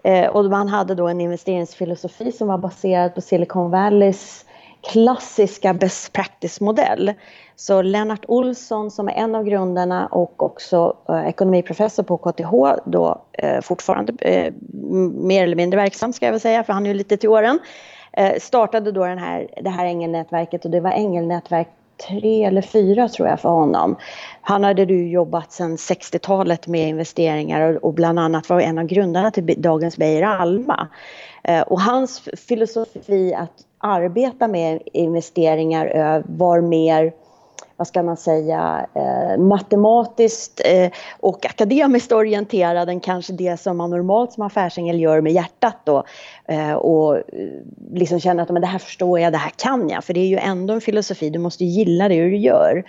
uh, 0.09 0.27
och 0.27 0.45
man 0.45 0.69
hade 0.69 0.95
då 0.95 1.09
en 1.09 1.21
investeringsfilosofi 1.21 2.33
som 2.33 2.49
var 2.49 2.59
baserad 2.59 3.15
på 3.15 3.21
Silicon 3.21 3.71
Valleys 3.71 4.45
klassiska 4.83 5.75
best 5.75 6.13
practice-modell. 6.13 7.13
Så 7.57 7.83
Lennart 7.83 8.25
Olsson 8.29 8.91
som 8.91 9.09
är 9.09 9.13
en 9.13 9.35
av 9.35 9.45
grundarna 9.45 10.07
och 10.07 10.43
också 10.43 10.97
eh, 11.09 11.29
ekonomiprofessor 11.29 12.03
på 12.03 12.17
KTH, 12.17 12.81
då 12.85 13.23
eh, 13.33 13.61
fortfarande 13.61 14.13
eh, 14.21 14.53
mer 15.13 15.43
eller 15.45 15.57
mindre 15.57 15.81
verksam 15.81 16.13
ska 16.13 16.27
jag 16.27 16.33
väl 16.33 16.41
säga, 16.41 16.65
för 16.65 16.73
han 16.73 16.87
är 16.87 16.91
ju 16.91 16.95
lite 16.95 17.17
till 17.17 17.29
åren, 17.29 17.59
eh, 18.13 18.33
startade 18.41 18.93
då 18.93 19.07
den 19.07 19.19
här, 19.19 19.49
det 19.63 19.71
här 19.71 19.87
ängelnätverket 19.87 20.65
och 20.65 20.71
det 20.71 20.81
var 20.81 20.91
ängelnätverk 20.91 21.69
tre 22.09 22.45
eller 22.45 22.63
fyra 22.63 23.09
tror 23.09 23.29
jag 23.29 23.41
för 23.41 23.49
honom. 23.49 23.97
Han 24.41 24.65
hade 24.65 24.83
ju 24.83 25.11
jobbat 25.11 25.53
sedan 25.53 25.77
60-talet 25.77 26.67
med 26.67 26.89
investeringar 26.89 27.85
och, 27.85 27.95
bland 27.95 28.19
annat 28.19 28.49
var 28.49 28.61
en 28.61 28.79
av 28.79 28.85
grundarna 28.85 29.31
till 29.31 29.55
dagens 29.57 29.97
Beijer 29.97 30.23
Alma. 30.23 30.89
Eh, 31.43 31.63
och 31.63 31.81
hans 31.81 32.21
filosofi 32.49 33.35
att 33.35 33.53
arbeta 33.79 34.49
med 34.49 34.83
investeringar 34.93 36.23
var 36.27 36.61
mer 36.61 37.13
vad 37.83 37.89
ska 37.89 38.03
man 38.03 38.17
säga, 38.17 38.87
eh, 38.95 39.39
matematiskt 39.39 40.61
eh, 40.65 40.91
och 41.21 41.47
akademiskt 41.47 42.13
orienterad 42.13 42.89
än 42.89 43.01
kanske 43.01 43.33
det 43.33 43.61
som 43.61 43.77
man 43.77 43.91
normalt 43.91 44.33
som 44.33 44.43
affärsängel 44.43 45.01
gör 45.01 45.21
med 45.21 45.33
hjärtat 45.33 45.77
då. 45.85 46.05
Eh, 46.49 46.73
och 46.73 47.17
eh, 47.17 47.23
liksom 47.93 48.21
känner 48.21 48.43
att 48.43 48.49
men 48.49 48.63
det 48.63 48.69
här 48.69 48.79
förstår 48.79 49.21
jag, 49.21 49.33
det 49.33 49.39
här 49.39 49.53
kan 49.57 49.89
jag. 49.89 50.05
För 50.05 50.15
det 50.15 50.21
är 50.21 50.27
ju 50.27 50.37
ändå 50.37 50.75
en 50.75 50.81
filosofi, 50.81 51.31
du 51.31 51.39
måste 51.39 51.65
gilla 51.65 52.09
det 52.09 52.23
du 52.23 52.37
gör. 52.37 52.85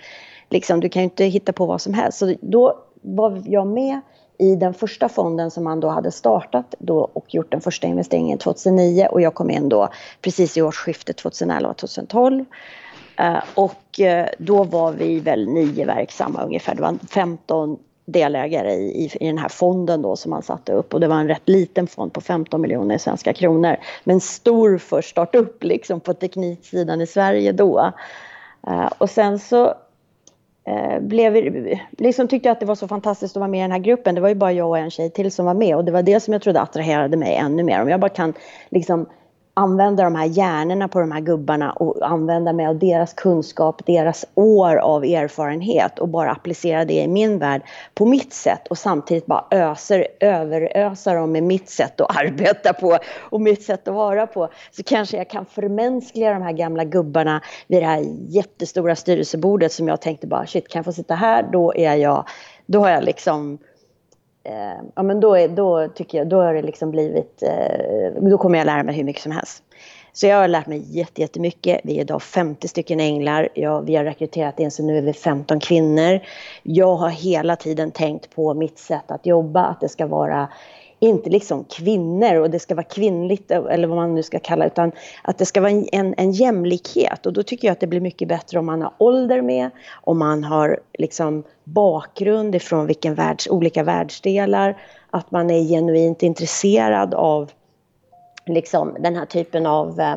Liksom, 0.50 0.80
du 0.80 0.88
kan 0.88 1.02
ju 1.02 1.04
inte 1.04 1.24
hitta 1.24 1.52
på 1.52 1.66
vad 1.66 1.80
som 1.80 1.94
helst. 1.94 2.18
Så 2.18 2.34
då 2.40 2.78
var 3.02 3.42
jag 3.46 3.66
med 3.66 4.00
i 4.38 4.56
den 4.56 4.74
första 4.74 5.08
fonden 5.08 5.50
som 5.50 5.64
man 5.64 5.80
då 5.80 5.88
hade 5.88 6.10
startat 6.10 6.74
då 6.78 7.10
och 7.12 7.34
gjort 7.34 7.50
den 7.50 7.60
första 7.60 7.86
investeringen 7.86 8.38
2009 8.38 9.08
och 9.10 9.20
jag 9.20 9.34
kom 9.34 9.50
in 9.50 9.68
då 9.68 9.88
precis 10.22 10.56
i 10.56 10.62
årsskiftet 10.62 11.22
2011-2012. 11.22 12.44
Uh, 13.20 13.26
eh, 13.26 13.42
och 13.54 14.00
uh, 14.00 14.24
då 14.38 14.64
var 14.64 14.92
vi 14.92 15.20
väl 15.20 15.48
nio 15.48 15.84
verksamma 15.84 16.44
ungefär. 16.44 16.74
Det 16.74 16.82
var 16.82 16.98
15 17.10 17.78
delägare 18.06 18.72
i, 18.72 19.04
i, 19.04 19.10
i, 19.20 19.26
den 19.26 19.38
här 19.38 19.48
fonden 19.48 20.02
då 20.02 20.16
som 20.16 20.30
man 20.30 20.42
satte 20.42 20.72
upp 20.72 20.94
och 20.94 21.00
det 21.00 21.08
var 21.08 21.16
en 21.16 21.28
rätt 21.28 21.48
liten 21.48 21.86
fond 21.86 22.12
på 22.12 22.20
15 22.20 22.60
miljoner 22.60 22.98
svenska 22.98 23.32
kronor. 23.32 23.76
Men 24.04 24.20
stor 24.20 24.78
för 24.78 25.02
startup 25.02 25.64
liksom 25.64 26.00
på 26.00 26.14
tekniksidan 26.14 27.00
i 27.00 27.06
Sverige 27.06 27.52
då. 27.52 27.92
Uh, 28.68 28.90
och 28.98 29.10
sen 29.10 29.38
så 29.38 29.74
Eh, 30.66 31.00
blev, 31.00 31.34
liksom 31.98 32.28
tyckte 32.28 32.48
jag 32.48 32.52
att 32.52 32.60
det 32.60 32.66
var 32.66 32.74
så 32.74 32.88
fantastiskt 32.88 33.36
att 33.36 33.40
vara 33.40 33.50
med 33.50 33.58
i 33.58 33.62
den 33.62 33.70
här 33.70 33.78
gruppen. 33.78 34.14
Det 34.14 34.20
var 34.20 34.28
ju 34.28 34.34
bara 34.34 34.52
jag 34.52 34.68
och 34.68 34.78
en 34.78 34.90
tjej 34.90 35.10
till 35.10 35.32
som 35.32 35.46
var 35.46 35.54
med 35.54 35.76
och 35.76 35.84
det 35.84 35.92
var 35.92 36.02
det 36.02 36.20
som 36.20 36.32
jag 36.32 36.42
trodde 36.42 36.60
attraherade 36.60 37.16
mig 37.16 37.34
ännu 37.34 37.62
mer. 37.62 37.82
Om 37.82 37.88
jag 37.88 38.00
bara 38.00 38.08
kan 38.08 38.34
liksom 38.68 39.06
använda 39.54 40.04
de 40.04 40.14
här 40.14 40.26
hjärnorna 40.26 40.88
på 40.88 41.00
de 41.00 41.12
här 41.12 41.20
gubbarna 41.20 41.72
och 41.72 42.10
använda 42.10 42.52
mig 42.52 42.66
av 42.66 42.78
deras 42.78 43.12
kunskap, 43.14 43.86
deras 43.86 44.24
år 44.34 44.76
av 44.76 45.04
erfarenhet 45.04 45.98
och 45.98 46.08
bara 46.08 46.30
applicera 46.30 46.84
det 46.84 46.94
i 46.94 47.08
min 47.08 47.38
värld 47.38 47.62
på 47.94 48.06
mitt 48.06 48.32
sätt 48.32 48.68
och 48.68 48.78
samtidigt 48.78 49.26
bara 49.26 49.44
öser, 49.50 50.06
överösa 50.20 51.14
dem 51.14 51.32
med 51.32 51.42
mitt 51.42 51.70
sätt 51.70 52.00
att 52.00 52.16
arbeta 52.16 52.72
på 52.72 52.98
och 53.16 53.40
mitt 53.40 53.62
sätt 53.62 53.88
att 53.88 53.94
vara 53.94 54.26
på. 54.26 54.48
Så 54.70 54.82
kanske 54.82 55.16
jag 55.16 55.30
kan 55.30 55.46
förmänskliga 55.46 56.32
de 56.32 56.42
här 56.42 56.52
gamla 56.52 56.84
gubbarna 56.84 57.40
vid 57.66 57.82
det 57.82 57.86
här 57.86 58.04
jättestora 58.28 58.96
styrelsebordet 58.96 59.72
som 59.72 59.88
jag 59.88 60.00
tänkte 60.00 60.26
bara 60.26 60.46
shit, 60.46 60.68
kan 60.68 60.78
jag 60.78 60.84
få 60.84 60.92
sitta 60.92 61.14
här 61.14 61.48
då 61.52 61.74
är 61.74 61.94
jag, 61.94 62.24
då 62.66 62.80
har 62.80 62.90
jag 62.90 63.04
liksom 63.04 63.58
eh, 64.44 64.82
ja 64.94 65.02
men 65.02 65.20
då, 65.20 65.34
är, 65.34 65.48
då 65.48 65.88
tycker 65.88 66.18
jag, 66.18 66.28
då 66.28 66.42
har 66.42 66.54
det 66.54 66.62
liksom 66.62 66.90
blivit, 66.90 67.42
eh, 67.42 68.22
då 68.30 68.38
kommer 68.38 68.58
jag 68.58 68.66
lära 68.66 68.82
mig 68.82 68.94
hur 68.94 69.04
mycket 69.04 69.22
som 69.22 69.32
helst. 69.32 69.62
Så 70.12 70.26
jag 70.26 70.36
har 70.36 70.48
lärt 70.48 70.66
mig 70.66 70.84
jättemycket. 71.14 71.80
Vi 71.84 71.96
är 71.96 72.00
idag 72.00 72.22
50 72.22 72.68
stycken 72.68 73.00
änglar. 73.00 73.48
Ja, 73.54 73.80
vi 73.80 73.96
har 73.96 74.04
rekryterat 74.04 74.60
in 74.60 74.70
så 74.70 74.82
nu 74.82 74.98
är 74.98 75.02
vi 75.02 75.12
15 75.12 75.60
kvinnor. 75.60 76.20
Jag 76.62 76.96
har 76.96 77.08
hela 77.08 77.56
tiden 77.56 77.90
tänkt 77.90 78.34
på 78.34 78.54
mitt 78.54 78.78
sätt 78.78 79.10
att 79.10 79.26
jobba, 79.26 79.64
att 79.64 79.80
det 79.80 79.88
ska 79.88 80.06
vara 80.06 80.48
inte 81.08 81.30
liksom 81.30 81.64
kvinnor 81.64 82.34
och 82.34 82.50
det 82.50 82.58
ska 82.58 82.74
vara 82.74 82.84
kvinnligt 82.84 83.50
eller 83.50 83.88
vad 83.88 83.96
man 83.96 84.14
nu 84.14 84.22
ska 84.22 84.38
kalla 84.38 84.66
utan 84.66 84.92
att 85.22 85.38
det 85.38 85.46
ska 85.46 85.60
vara 85.60 85.70
en, 85.70 86.14
en 86.16 86.32
jämlikhet 86.32 87.26
och 87.26 87.32
då 87.32 87.42
tycker 87.42 87.68
jag 87.68 87.72
att 87.72 87.80
det 87.80 87.86
blir 87.86 88.00
mycket 88.00 88.28
bättre 88.28 88.58
om 88.58 88.66
man 88.66 88.82
har 88.82 88.92
ålder 88.98 89.42
med, 89.42 89.70
om 90.02 90.18
man 90.18 90.44
har 90.44 90.80
liksom 90.98 91.44
bakgrund 91.64 92.54
ifrån 92.54 92.86
vilken 92.86 93.14
världs, 93.14 93.48
olika 93.48 93.82
världsdelar, 93.82 94.76
att 95.10 95.30
man 95.30 95.50
är 95.50 95.62
genuint 95.62 96.22
intresserad 96.22 97.14
av 97.14 97.50
liksom 98.46 98.96
den 99.00 99.16
här 99.16 99.26
typen 99.26 99.66
av 99.66 100.00
eh, 100.00 100.12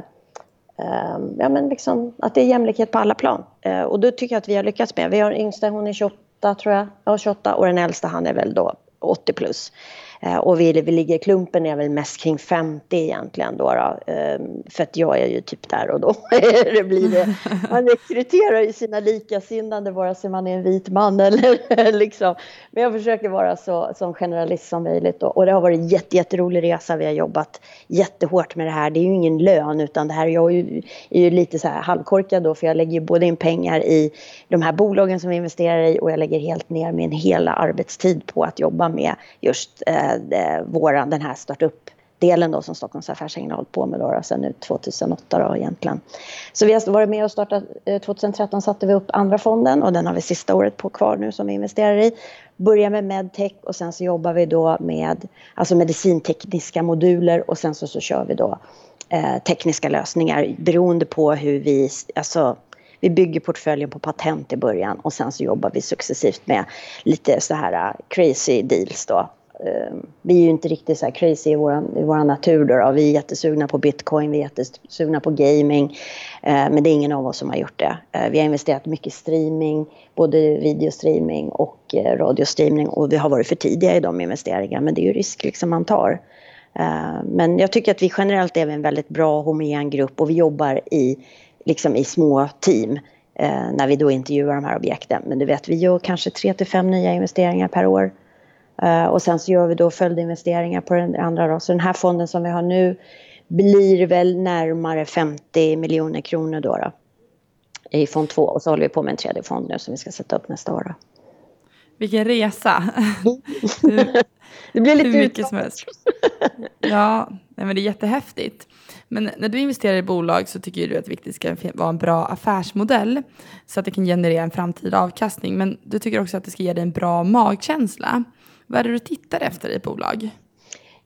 eh, 0.77 1.17
ja, 1.37 1.49
men 1.49 1.69
liksom, 1.69 2.13
att 2.19 2.35
det 2.35 2.41
är 2.41 2.45
jämlikhet 2.45 2.91
på 2.91 2.99
alla 2.99 3.15
plan. 3.15 3.43
Eh, 3.61 3.81
och 3.81 3.99
då 3.99 4.11
tycker 4.11 4.35
jag 4.35 4.37
att 4.41 4.49
vi 4.49 4.55
har 4.55 4.63
lyckats 4.63 4.95
med. 4.95 5.11
Vi 5.11 5.19
har 5.19 5.31
yngsta, 5.31 5.69
hon 5.69 5.87
är 5.87 5.93
28 5.93 6.55
tror 6.55 6.75
jag, 6.75 6.87
ja 7.03 7.17
28 7.17 7.55
och 7.55 7.65
den 7.65 7.77
äldsta 7.77 8.07
han 8.07 8.27
är 8.27 8.33
väl 8.33 8.53
då 8.53 8.73
80 8.99 9.33
plus. 9.33 9.71
Eh, 10.21 10.37
och 10.37 10.59
vi, 10.59 10.81
vi 10.81 10.91
ligger, 10.91 11.17
klumpen 11.17 11.65
är 11.65 11.75
väl 11.75 11.89
mest 11.89 12.21
kring 12.21 12.37
50 12.37 12.97
egentligen 12.97 13.57
då. 13.57 13.73
då. 13.73 14.13
Ehm, 14.13 14.63
för 14.69 14.83
att 14.83 14.97
jag 14.97 15.19
är 15.19 15.27
ju 15.27 15.41
typ 15.41 15.69
där 15.69 15.91
och 15.91 15.99
då 15.99 16.13
det 16.73 16.83
blir 16.83 17.09
det. 17.09 17.35
Man 17.71 17.87
rekryterar 17.87 18.61
ju 18.61 18.73
sina 18.73 18.99
likasinnade 18.99 19.91
vare 19.91 20.15
sig 20.15 20.29
man 20.29 20.47
är 20.47 20.57
en 20.57 20.63
vit 20.63 20.89
man 20.89 21.19
eller 21.19 21.91
liksom. 21.91 22.35
Men 22.71 22.83
jag 22.83 22.93
försöker 22.93 23.29
vara 23.29 23.55
så 23.55 23.91
som 23.95 24.13
generalist 24.13 24.67
som 24.67 24.83
möjligt 24.83 25.19
då. 25.19 25.27
och 25.27 25.45
det 25.45 25.51
har 25.51 25.61
varit 25.61 25.79
en 25.79 25.87
jätte, 25.87 26.15
jätterolig 26.15 26.63
resa. 26.63 26.95
Vi 26.95 27.05
har 27.05 27.11
jobbat 27.11 27.61
jättehårt 27.87 28.55
med 28.55 28.67
det 28.67 28.71
här. 28.71 28.89
Det 28.89 28.99
är 28.99 29.03
ju 29.03 29.13
ingen 29.13 29.37
lön 29.37 29.81
utan 29.81 30.07
det 30.07 30.13
här, 30.13 30.27
jag 30.27 30.51
är 30.51 30.55
ju, 30.55 30.81
är 31.09 31.21
ju 31.21 31.29
lite 31.29 31.59
så 31.59 31.67
här 31.67 31.81
halvkorkad 31.81 32.43
då 32.43 32.55
för 32.55 32.67
jag 32.67 32.77
lägger 32.77 32.91
ju 32.91 32.99
både 32.99 33.25
in 33.25 33.35
pengar 33.35 33.79
i 33.79 34.11
de 34.47 34.61
här 34.61 34.73
bolagen 34.73 35.19
som 35.19 35.29
vi 35.29 35.35
investerar 35.35 35.83
i 35.83 35.99
och 36.01 36.11
jag 36.11 36.19
lägger 36.19 36.39
helt 36.39 36.69
ner 36.69 36.91
min 36.91 37.11
hela 37.11 37.53
arbetstid 37.53 38.25
på 38.25 38.43
att 38.43 38.59
jobba 38.59 38.89
med 38.89 39.15
just 39.41 39.83
eh, 39.87 40.06
eh, 40.15 40.63
våran, 40.65 41.09
den 41.09 41.21
här 41.21 41.33
startup-delen 41.33 42.51
då 42.51 42.61
som 42.61 42.75
Stockholms 42.75 43.09
affärsänglar 43.09 43.49
har 43.49 43.55
hållit 43.55 43.71
på 43.71 43.85
med 43.85 43.99
då, 43.99 44.19
sedan 44.23 44.41
nu 44.41 44.53
2008 44.59 45.47
då 45.47 45.55
egentligen. 45.55 46.01
Så 46.53 46.65
vi 46.65 46.73
har 46.73 46.91
varit 46.91 47.09
med 47.09 47.23
och 47.23 47.31
startat, 47.31 47.63
eh, 47.85 48.01
2013 48.01 48.61
satte 48.61 48.87
vi 48.87 48.93
upp 48.93 49.07
andra 49.13 49.37
fonden 49.37 49.83
och 49.83 49.93
den 49.93 50.07
har 50.07 50.13
vi 50.13 50.21
sista 50.21 50.55
året 50.55 50.77
på 50.77 50.89
kvar 50.89 51.17
nu 51.17 51.31
som 51.31 51.47
vi 51.47 51.53
investerar 51.53 51.97
i. 51.97 52.11
Börjar 52.57 52.89
med 52.89 53.03
medtech 53.03 53.53
och 53.63 53.75
sen 53.75 53.93
så 53.93 54.03
jobbar 54.03 54.33
vi 54.33 54.45
då 54.45 54.77
med 54.79 55.27
alltså 55.53 55.75
medicintekniska 55.75 56.83
moduler 56.83 57.49
och 57.49 57.57
sen 57.57 57.75
så, 57.75 57.87
så 57.87 57.99
kör 57.99 58.25
vi 58.25 58.33
då 58.33 58.57
eh, 59.09 59.37
tekniska 59.43 59.89
lösningar 59.89 60.55
beroende 60.57 61.05
på 61.05 61.31
hur 61.31 61.59
vi, 61.59 61.89
alltså 62.15 62.57
vi 62.99 63.09
bygger 63.09 63.39
portföljen 63.39 63.89
på 63.89 63.99
patent 63.99 64.53
i 64.53 64.57
början 64.57 64.99
och 64.99 65.13
sen 65.13 65.31
så 65.31 65.43
jobbar 65.43 65.71
vi 65.73 65.81
successivt 65.81 66.41
med 66.45 66.65
lite 67.03 67.41
så 67.41 67.53
här 67.53 67.73
eh, 67.73 67.95
crazy 68.07 68.61
deals 68.61 69.05
då 69.05 69.29
Ehm, 69.59 70.05
vi 70.21 70.37
är 70.37 70.41
ju 70.41 70.49
inte 70.49 70.67
riktigt 70.67 70.97
så 70.97 71.05
här 71.05 71.11
crazy 71.11 71.51
i 71.51 71.55
vår 71.55 71.83
i 71.97 72.03
våran 72.03 72.27
natur 72.27 72.65
då, 72.65 72.77
då. 72.77 72.91
Vi 72.91 73.09
är 73.09 73.11
jättesugna 73.11 73.67
på 73.67 73.77
bitcoin, 73.77 74.31
vi 74.31 74.37
är 74.37 74.41
jättesugna 74.41 75.19
på 75.19 75.31
gaming. 75.31 75.97
Ehm, 76.41 76.73
men 76.73 76.83
det 76.83 76.89
är 76.89 76.91
ingen 76.91 77.11
av 77.11 77.27
oss 77.27 77.37
som 77.37 77.49
har 77.49 77.57
gjort 77.57 77.79
det. 77.79 77.97
Ehm, 78.11 78.31
vi 78.31 78.37
har 78.37 78.45
investerat 78.45 78.85
mycket 78.85 79.07
i 79.07 79.09
streaming, 79.09 79.85
både 80.15 80.37
videostreaming 80.57 81.49
och 81.49 81.79
eh, 81.93 82.17
radiostreaming. 82.17 82.87
Och 82.87 83.13
vi 83.13 83.17
har 83.17 83.29
varit 83.29 83.47
för 83.47 83.55
tidiga 83.55 83.95
i 83.95 83.99
de 83.99 84.21
investeringarna, 84.21 84.81
men 84.81 84.93
det 84.93 85.01
är 85.01 85.05
ju 85.05 85.13
risk 85.13 85.43
liksom 85.43 85.69
man 85.69 85.85
tar. 85.85 86.21
Men 87.23 87.59
jag 87.59 87.71
tycker 87.71 87.91
att 87.91 88.01
vi 88.01 88.11
generellt 88.17 88.57
är 88.57 88.67
en 88.67 88.81
väldigt 88.81 89.09
bra 89.09 89.41
homogen 89.41 89.89
grupp 89.89 90.21
och 90.21 90.29
vi 90.29 90.33
jobbar 90.33 90.81
i, 90.91 91.17
liksom 91.65 91.95
i 91.95 92.03
små 92.03 92.49
team 92.59 92.99
eh, 93.35 93.71
när 93.73 93.87
vi 93.87 93.95
då 93.95 94.11
intervjuar 94.11 94.55
de 94.55 94.63
här 94.63 94.77
objekten. 94.77 95.21
Men 95.25 95.39
du 95.39 95.45
vet, 95.45 95.69
vi 95.69 95.75
gör 95.75 95.99
kanske 95.99 96.29
tre 96.29 96.53
till 96.53 96.67
fem 96.67 96.91
nya 96.91 97.13
investeringar 97.13 97.67
per 97.67 97.85
år. 97.85 98.11
Uh, 98.83 99.05
och 99.05 99.21
sen 99.21 99.39
så 99.39 99.51
gör 99.51 99.67
vi 99.67 99.75
då 99.75 99.91
följdinvesteringar 99.91 100.81
på 100.81 100.93
den 100.93 101.15
andra 101.15 101.47
då. 101.47 101.59
Så 101.59 101.71
den 101.71 101.79
här 101.79 101.93
fonden 101.93 102.27
som 102.27 102.43
vi 102.43 102.49
har 102.49 102.61
nu 102.61 102.95
blir 103.47 104.07
väl 104.07 104.37
närmare 104.37 105.05
50 105.05 105.75
miljoner 105.75 106.21
kronor 106.21 106.61
då, 106.61 106.77
då 106.77 106.91
i 107.91 108.07
fond 108.07 108.29
2 108.29 108.43
och 108.43 108.61
så 108.61 108.69
håller 108.69 108.83
vi 108.83 108.89
på 108.89 109.03
med 109.03 109.11
en 109.11 109.17
tredje 109.17 109.43
fond 109.43 109.69
nu 109.69 109.79
som 109.79 109.91
vi 109.91 109.97
ska 109.97 110.11
sätta 110.11 110.35
upp 110.35 110.49
nästa 110.49 110.73
år. 110.73 110.83
Då. 110.83 110.93
Vilken 111.97 112.25
resa! 112.25 112.83
det 114.73 114.81
blir 114.81 114.95
lite 114.95 115.09
Hur 115.09 115.19
mycket 115.19 115.47
som 115.47 115.57
helst. 115.57 115.85
Ja, 116.79 117.29
men 117.55 117.75
det 117.75 117.81
är 117.81 117.83
jättehäftigt. 117.83 118.67
Men 119.07 119.29
när 119.37 119.49
du 119.49 119.59
investerar 119.59 119.97
i 119.97 120.03
bolag 120.03 120.49
så 120.49 120.59
tycker 120.59 120.87
du 120.87 120.97
att 120.97 121.05
det 121.05 121.11
viktigt 121.11 121.35
ska 121.35 121.55
vara 121.73 121.89
en 121.89 121.97
bra 121.97 122.25
affärsmodell 122.25 123.23
så 123.65 123.79
att 123.79 123.85
det 123.85 123.91
kan 123.91 124.05
generera 124.05 124.43
en 124.43 124.51
framtida 124.51 124.99
avkastning. 124.99 125.57
Men 125.57 125.77
du 125.83 125.99
tycker 125.99 126.21
också 126.21 126.37
att 126.37 126.43
det 126.43 126.51
ska 126.51 126.63
ge 126.63 126.73
dig 126.73 126.81
en 126.81 126.91
bra 126.91 127.23
magkänsla. 127.23 128.23
Vad 128.67 128.79
är 128.79 128.83
det 128.83 128.91
du 128.91 128.99
tittar 128.99 129.39
efter 129.39 129.69
i 129.69 129.75
ett 129.75 129.83
bolag? 129.83 130.29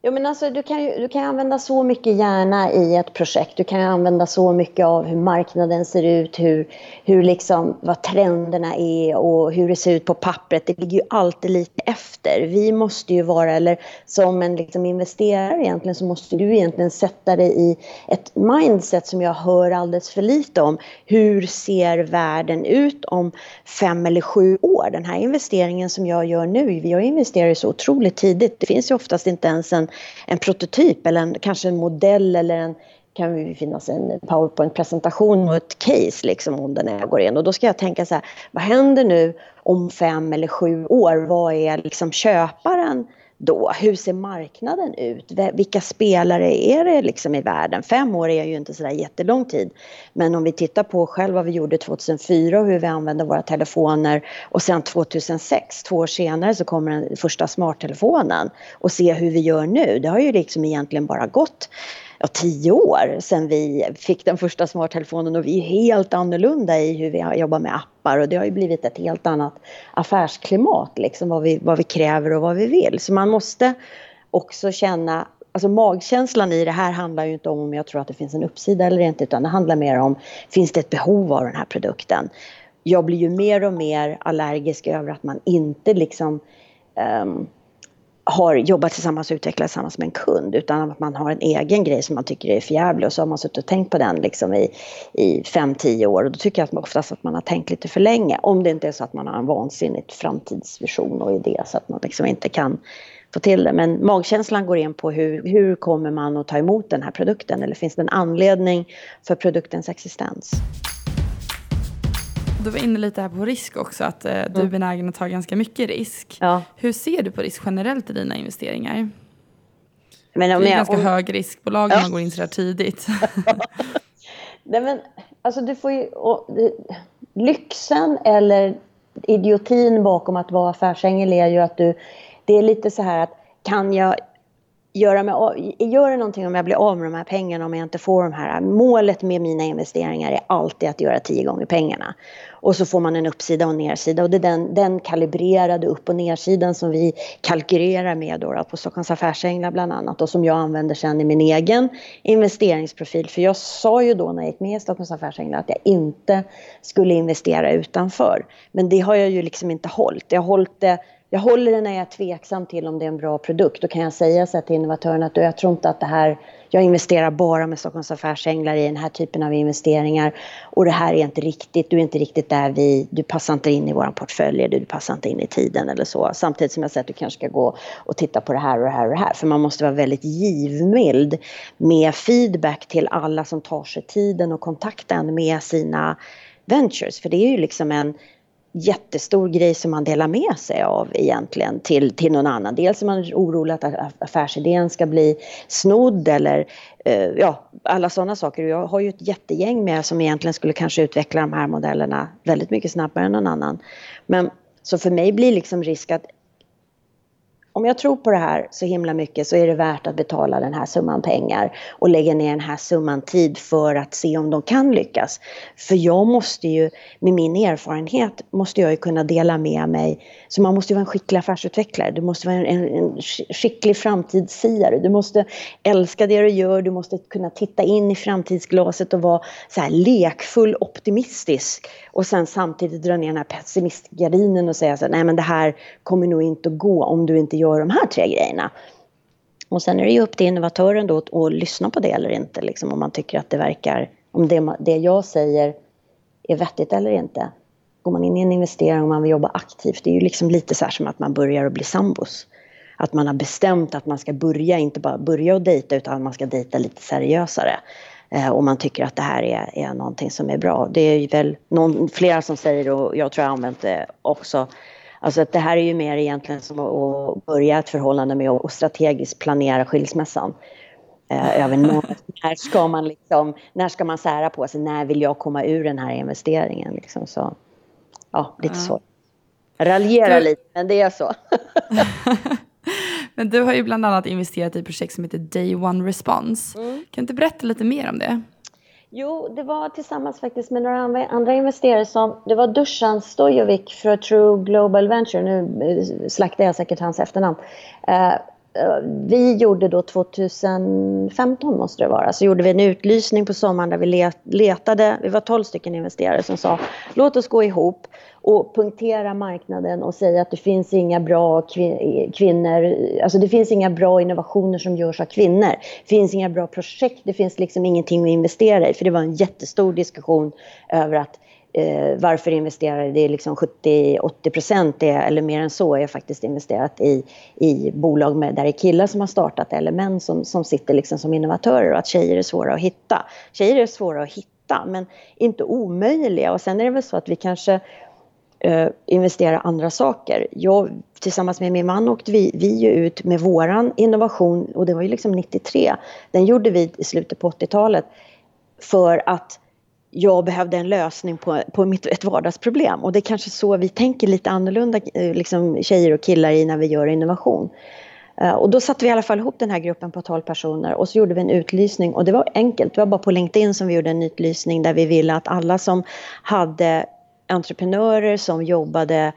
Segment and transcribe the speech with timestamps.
[0.04, 3.56] Ja, men alltså, du, kan ju, du kan använda så mycket hjärna i ett projekt.
[3.56, 6.68] Du kan använda så mycket av hur marknaden ser ut, hur,
[7.04, 10.66] hur liksom, vad trenderna är och hur det ser ut på pappret.
[10.66, 12.40] Det ligger ju alltid lite efter.
[12.40, 17.36] Vi måste ju vara, eller som en liksom investerare egentligen, så måste du egentligen sätta
[17.36, 17.76] dig i
[18.08, 20.78] ett mindset som jag hör alldeles för lite om.
[21.06, 23.32] Hur ser världen ut om
[23.80, 24.90] fem eller sju år?
[24.92, 28.60] Den här investeringen som jag gör nu, Jag investerar ju så otroligt tidigt.
[28.60, 29.88] Det finns ju oftast inte ens en
[30.26, 32.74] en prototyp eller en, kanske en modell eller en
[33.14, 37.36] kan ju finnas en powerpoint-presentation och ett case liksom om den här går in.
[37.36, 41.16] Och då ska jag tänka så här, vad händer nu om fem eller sju år?
[41.16, 43.06] Vad är liksom köparen
[43.44, 43.70] då?
[43.80, 45.32] Hur ser marknaden ut?
[45.54, 47.82] Vilka spelare är det liksom i världen?
[47.82, 49.70] Fem år är ju inte sådär jättelång tid.
[50.12, 53.42] Men om vi tittar på själva vad vi gjorde 2004 och hur vi använde våra
[53.42, 59.30] telefoner och sen 2006, två år senare, så kommer den första smarttelefonen och se hur
[59.30, 59.98] vi gör nu.
[59.98, 61.68] Det har ju liksom egentligen bara gått
[62.22, 66.96] ja, tio år sedan vi fick den första smarttelefonen och vi är helt annorlunda i
[66.96, 69.54] hur vi jobbar med appar och det har ju blivit ett helt annat
[69.94, 72.98] affärsklimat liksom vad vi, vad vi kräver och vad vi vill.
[73.00, 73.74] Så man måste
[74.30, 78.08] också känna Alltså magkänslan i det här handlar ju inte om om jag tror att
[78.08, 80.16] det finns en uppsida eller inte utan det handlar mer om
[80.50, 82.28] finns det ett behov av den här produkten.
[82.82, 86.40] Jag blir ju mer och mer allergisk över att man inte liksom
[87.22, 87.46] um,
[88.24, 91.84] har jobbat tillsammans och utvecklat tillsammans med en kund utan att man har en egen
[91.84, 94.16] grej som man tycker är förjävlig och så har man suttit och tänkt på den
[94.16, 94.70] liksom i,
[95.12, 97.70] i fem, tio år och då tycker jag att man oftast att man har tänkt
[97.70, 101.32] lite för länge om det inte är så att man har en vansinnigt framtidsvision och
[101.32, 102.80] idé så att man liksom inte kan
[103.34, 103.72] få till det.
[103.72, 107.62] Men magkänslan går in på hur, hur kommer man att ta emot den här produkten
[107.62, 108.88] eller finns det en anledning
[109.26, 110.52] för produktens existens?
[112.64, 114.70] Du var inne lite här på risk också, att eh, du är mm.
[114.70, 116.38] benägen att ta ganska mycket risk.
[116.40, 116.62] Ja.
[116.76, 119.08] Hur ser du på risk generellt i dina investeringar?
[120.34, 121.02] Men om det är jag, ganska om...
[121.02, 122.02] hög riskbolag när ja.
[122.02, 123.06] man går in så här tidigt.
[124.62, 125.00] Nej, men,
[125.42, 126.72] alltså, du får ju, och, det,
[127.34, 128.74] lyxen eller
[129.22, 131.94] idiotin bakom att vara affärsängel är ju att du,
[132.44, 134.14] det är lite så här att kan jag
[134.92, 135.34] göra mig
[135.78, 138.22] gör det någonting om jag blir av med de här pengarna om jag inte får
[138.22, 138.60] de här.
[138.60, 142.14] Målet med mina investeringar är alltid att göra tio gånger pengarna.
[142.50, 145.86] Och så får man en uppsida och en nedsida och det är den, den kalibrerade
[145.86, 150.28] upp och nedsidan som vi kalkylerar med då, då på Stockholms Affärsänglar bland annat och
[150.28, 151.88] som jag använder sen i min egen
[152.22, 153.28] investeringsprofil.
[153.28, 156.44] För jag sa ju då när jag gick med i Stockholms Affärsänglar att jag inte
[156.82, 158.46] skulle investera utanför.
[158.72, 160.32] Men det har jag ju liksom inte hållit.
[160.32, 160.98] Jag har hållit det
[161.34, 163.82] jag håller det när jag är tveksam till om det är en bra produkt.
[163.82, 166.38] Då kan jag säga så till innovatören att jag tror inte att det här,
[166.70, 171.14] jag investerar bara med Stockholms affärsänglar i den här typen av investeringar och det här
[171.14, 174.12] är inte riktigt, du är inte riktigt där vi, du passar inte in i våran
[174.12, 176.30] portfölj, du passar inte in i tiden eller så.
[176.34, 178.84] Samtidigt som jag säger att du kanske ska gå och titta på det här och
[178.84, 179.32] det här och det här.
[179.34, 181.38] För man måste vara väldigt givmild
[181.76, 186.16] med feedback till alla som tar sig tiden och kontakten med sina
[186.64, 187.20] ventures.
[187.20, 188.14] För det är ju liksom en
[188.72, 192.74] jättestor grej som man delar med sig av egentligen till, till någon annan.
[192.74, 193.84] Dels är man orolig att
[194.18, 195.36] affärsidén ska bli
[195.68, 196.66] snodd eller
[197.04, 198.62] eh, ja, alla sådana saker.
[198.62, 202.70] Jag har ju ett jättegäng med som egentligen skulle kanske utveckla de här modellerna väldigt
[202.70, 203.78] mycket snabbare än någon annan.
[204.26, 204.50] Men
[204.82, 206.26] så för mig blir liksom risk att
[207.72, 210.60] om jag tror på det här så himla mycket så är det värt att betala
[210.60, 214.50] den här summan pengar och lägga ner den här summan tid för att se om
[214.50, 215.40] de kan lyckas.
[215.76, 220.18] För jag måste ju, med min erfarenhet, måste jag ju kunna dela med mig.
[220.48, 223.22] Så man måste ju vara en skicklig affärsutvecklare, du måste vara en, en, en
[223.54, 225.44] skicklig framtidssiare, du måste
[225.82, 229.90] älska det du gör, du måste kunna titta in i framtidsglaset och vara så här
[229.90, 235.24] lekfull, optimistisk och sen samtidigt dra ner den här pessimistgardinen och säga så här, nej
[235.24, 238.28] men det här kommer nog inte att gå om du inte gör de här tre
[238.28, 238.70] grejerna.
[239.68, 242.28] Och sen är det ju upp till innovatören då att, att lyssna på det eller
[242.28, 245.74] inte, liksom, om man tycker att det verkar, om det, det jag säger
[246.48, 247.48] är vettigt eller inte.
[248.02, 250.50] Går man in i en investering och man vill jobba aktivt, det är ju liksom
[250.50, 252.46] lite så här som att man börjar att bli sambos.
[252.96, 256.22] Att man har bestämt att man ska börja, inte bara börja och dejta utan att
[256.22, 257.80] man ska dejta lite seriösare.
[258.30, 260.88] Eh, och man tycker att det här är, är någonting som är bra.
[260.90, 264.06] Det är ju väl någon, flera som säger, och jag tror jag har använt det
[264.22, 264.66] också,
[265.24, 268.72] Alltså att det här är ju mer egentligen som att börja ett förhållande med att
[268.72, 270.54] strategiskt planera skilsmässan.
[271.28, 271.76] Eh, över
[272.42, 275.84] när, ska man liksom, när ska man sära på sig, när vill jag komma ur
[275.84, 277.54] den här investeringen liksom så.
[278.30, 278.80] Ja, lite ja.
[278.80, 279.00] så.
[279.78, 280.44] Raljera du...
[280.44, 281.32] lite, men det är så.
[283.34, 286.78] Men du har ju bland annat investerat i projekt som heter Day One Response.
[286.78, 286.94] Mm.
[286.94, 288.42] Kan du inte berätta lite mer om det?
[289.14, 294.18] Jo, det var tillsammans faktiskt med några andra investerare som, det var Dusan Stojovic från
[294.18, 297.56] True Global Venture, nu eh, slaktar jag säkert hans efternamn.
[298.08, 298.32] Eh,
[298.74, 303.90] Eh, vi gjorde då 2015 måste det vara, så gjorde vi en utlysning på sommaren
[303.90, 306.78] där vi letade, vi var 12 stycken investerare som sa
[307.14, 308.06] låt oss gå ihop
[308.42, 311.62] och punktera marknaden och säga att det finns inga bra
[312.34, 315.70] kvinnor, alltså det finns inga bra innovationer som görs av kvinnor.
[315.70, 318.94] Det finns inga bra projekt, det finns liksom ingenting att investera i.
[318.94, 320.52] För det var en jättestor diskussion
[320.88, 321.38] över att
[321.72, 327.00] eh, varför investerar det är liksom 70-80 procent eller mer än så är faktiskt investerat
[327.00, 327.22] i,
[327.54, 330.94] i bolag med, där det är killar som har startat eller män som, som sitter
[330.94, 333.26] liksom som innovatörer och att tjejer är svåra att hitta.
[333.52, 335.06] Tjejer är svåra att hitta men
[335.36, 337.80] inte omöjliga och sen är det väl så att vi kanske
[338.58, 340.46] eh, investera andra saker.
[340.50, 344.94] Jag, tillsammans med min man åkte vi, vi ju ut med våran innovation och det
[344.94, 345.94] var ju liksom 93.
[346.30, 348.04] Den gjorde vi i slutet på 80-talet
[348.80, 349.58] för att
[350.14, 353.04] jag behövde en lösning på, på mitt, ett vardagsproblem.
[353.04, 356.64] Och det är kanske så vi tänker lite annorlunda, eh, liksom tjejer och killar, i
[356.64, 357.70] när vi gör innovation.
[358.40, 360.94] Eh, och då satte vi i alla fall ihop den här gruppen på 12 personer
[360.94, 362.94] och så gjorde vi en utlysning och det var enkelt.
[362.94, 365.78] Det var bara på LinkedIn som vi gjorde en utlysning där vi ville att alla
[365.78, 366.02] som
[366.42, 367.06] hade
[367.46, 369.32] entreprenörer som jobbade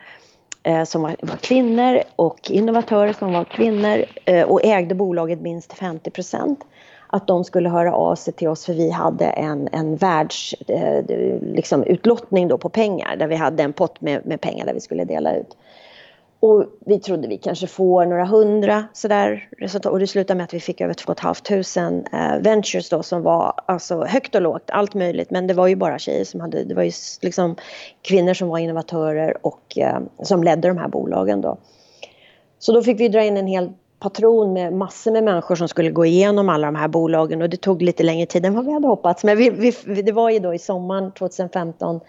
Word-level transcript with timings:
Eh, 0.66 0.84
som 0.84 1.02
var, 1.02 1.16
var, 1.22 1.36
kvinnor 1.36 2.02
och 2.16 2.52
innovatörer 2.52 3.14
som 3.14 3.34
var 3.34 3.44
kvinnor 3.44 4.06
eh, 4.26 4.44
och 4.44 4.66
ägde 4.66 4.96
bolaget 4.96 5.42
minst 5.42 5.74
50 5.74 6.10
procent 6.10 6.60
att 7.08 7.28
de 7.28 7.44
skulle 7.44 7.70
höra 7.70 7.94
av 7.94 8.16
sig 8.16 8.34
till 8.34 8.48
oss 8.48 8.66
för 8.66 8.74
vi 8.74 8.90
hade 8.90 9.26
en, 9.26 9.70
en 9.72 9.96
världsutlottning 9.96 11.44
eh, 11.44 11.56
liksom, 11.56 12.48
då 12.48 12.58
på 12.58 12.70
pengar 12.70 13.16
där 13.16 13.28
vi 13.28 13.36
hade 13.36 13.64
en 13.64 13.74
pott 13.74 14.02
med, 14.02 14.26
med 14.26 14.42
pengar 14.42 14.66
där 14.66 14.74
vi 14.74 14.80
skulle 14.80 15.06
dela 15.06 15.36
ut. 15.36 15.58
Och 16.46 16.66
vi 16.86 17.00
trodde 17.00 17.28
vi 17.28 17.38
kanske 17.38 17.68
får 17.68 18.06
några 18.06 18.26
hundra 18.26 18.84
sådär 18.94 19.50
resultat 19.58 19.92
och 19.92 20.00
det 20.00 20.08
slutade 20.08 20.38
med 20.38 20.44
att 20.44 20.54
vi 20.54 20.60
fick 20.60 20.82
över 20.82 20.94
2 20.94 21.14
500 21.48 22.10
eh, 22.14 22.42
ventures 22.42 22.90
då 22.90 23.04
som 23.04 23.24
var 23.24 23.54
alltså 23.66 24.04
högt 24.04 24.36
och 24.36 24.42
lågt, 24.42 24.64
allt 24.68 24.94
möjligt 24.94 25.30
men 25.32 25.48
det 25.48 25.54
var 25.54 25.68
ju 25.68 25.76
bara 25.76 26.00
tjejer 26.00 26.26
som 26.26 26.40
hade, 26.40 26.64
det 26.64 26.76
var 26.76 26.84
ju 26.84 26.92
liksom 27.22 27.56
kvinnor 28.02 28.34
som 28.34 28.48
var 28.48 28.58
innovatörer 28.58 29.46
och 29.46 29.78
eh, 29.78 30.00
som 30.24 30.44
ledde 30.44 30.68
de 30.68 30.78
här 30.78 30.88
bolagen 30.88 31.42
då. 31.42 31.58
Så 32.60 32.72
då 32.72 32.82
fick 32.82 33.00
vi 33.00 33.10
dra 33.10 33.24
in 33.24 33.38
en 33.38 33.48
hel 33.48 33.74
patron 34.00 34.54
med 34.54 34.74
massor 34.74 35.12
med 35.12 35.24
människor 35.24 35.56
som 35.56 35.68
skulle 35.68 35.92
gå 35.92 36.06
igenom 36.06 36.50
alla 36.50 36.68
de 36.68 36.76
här 36.76 36.88
bolagen 36.88 37.42
och 37.42 37.50
det 37.50 37.58
tog 37.58 37.82
lite 37.82 38.04
längre 38.04 38.26
tid 38.26 38.46
än 38.46 38.56
vad 38.56 38.66
vi 38.66 38.74
hade 38.74 38.88
hoppats. 38.88 39.24
Men 39.24 39.38
vi, 39.38 39.50
vi, 39.86 40.02
det 40.02 40.12
var 40.12 40.30
ju 40.30 40.40
då 40.40 40.54
i 40.54 40.60
sommaren 40.60 41.12
2015 41.12 42.00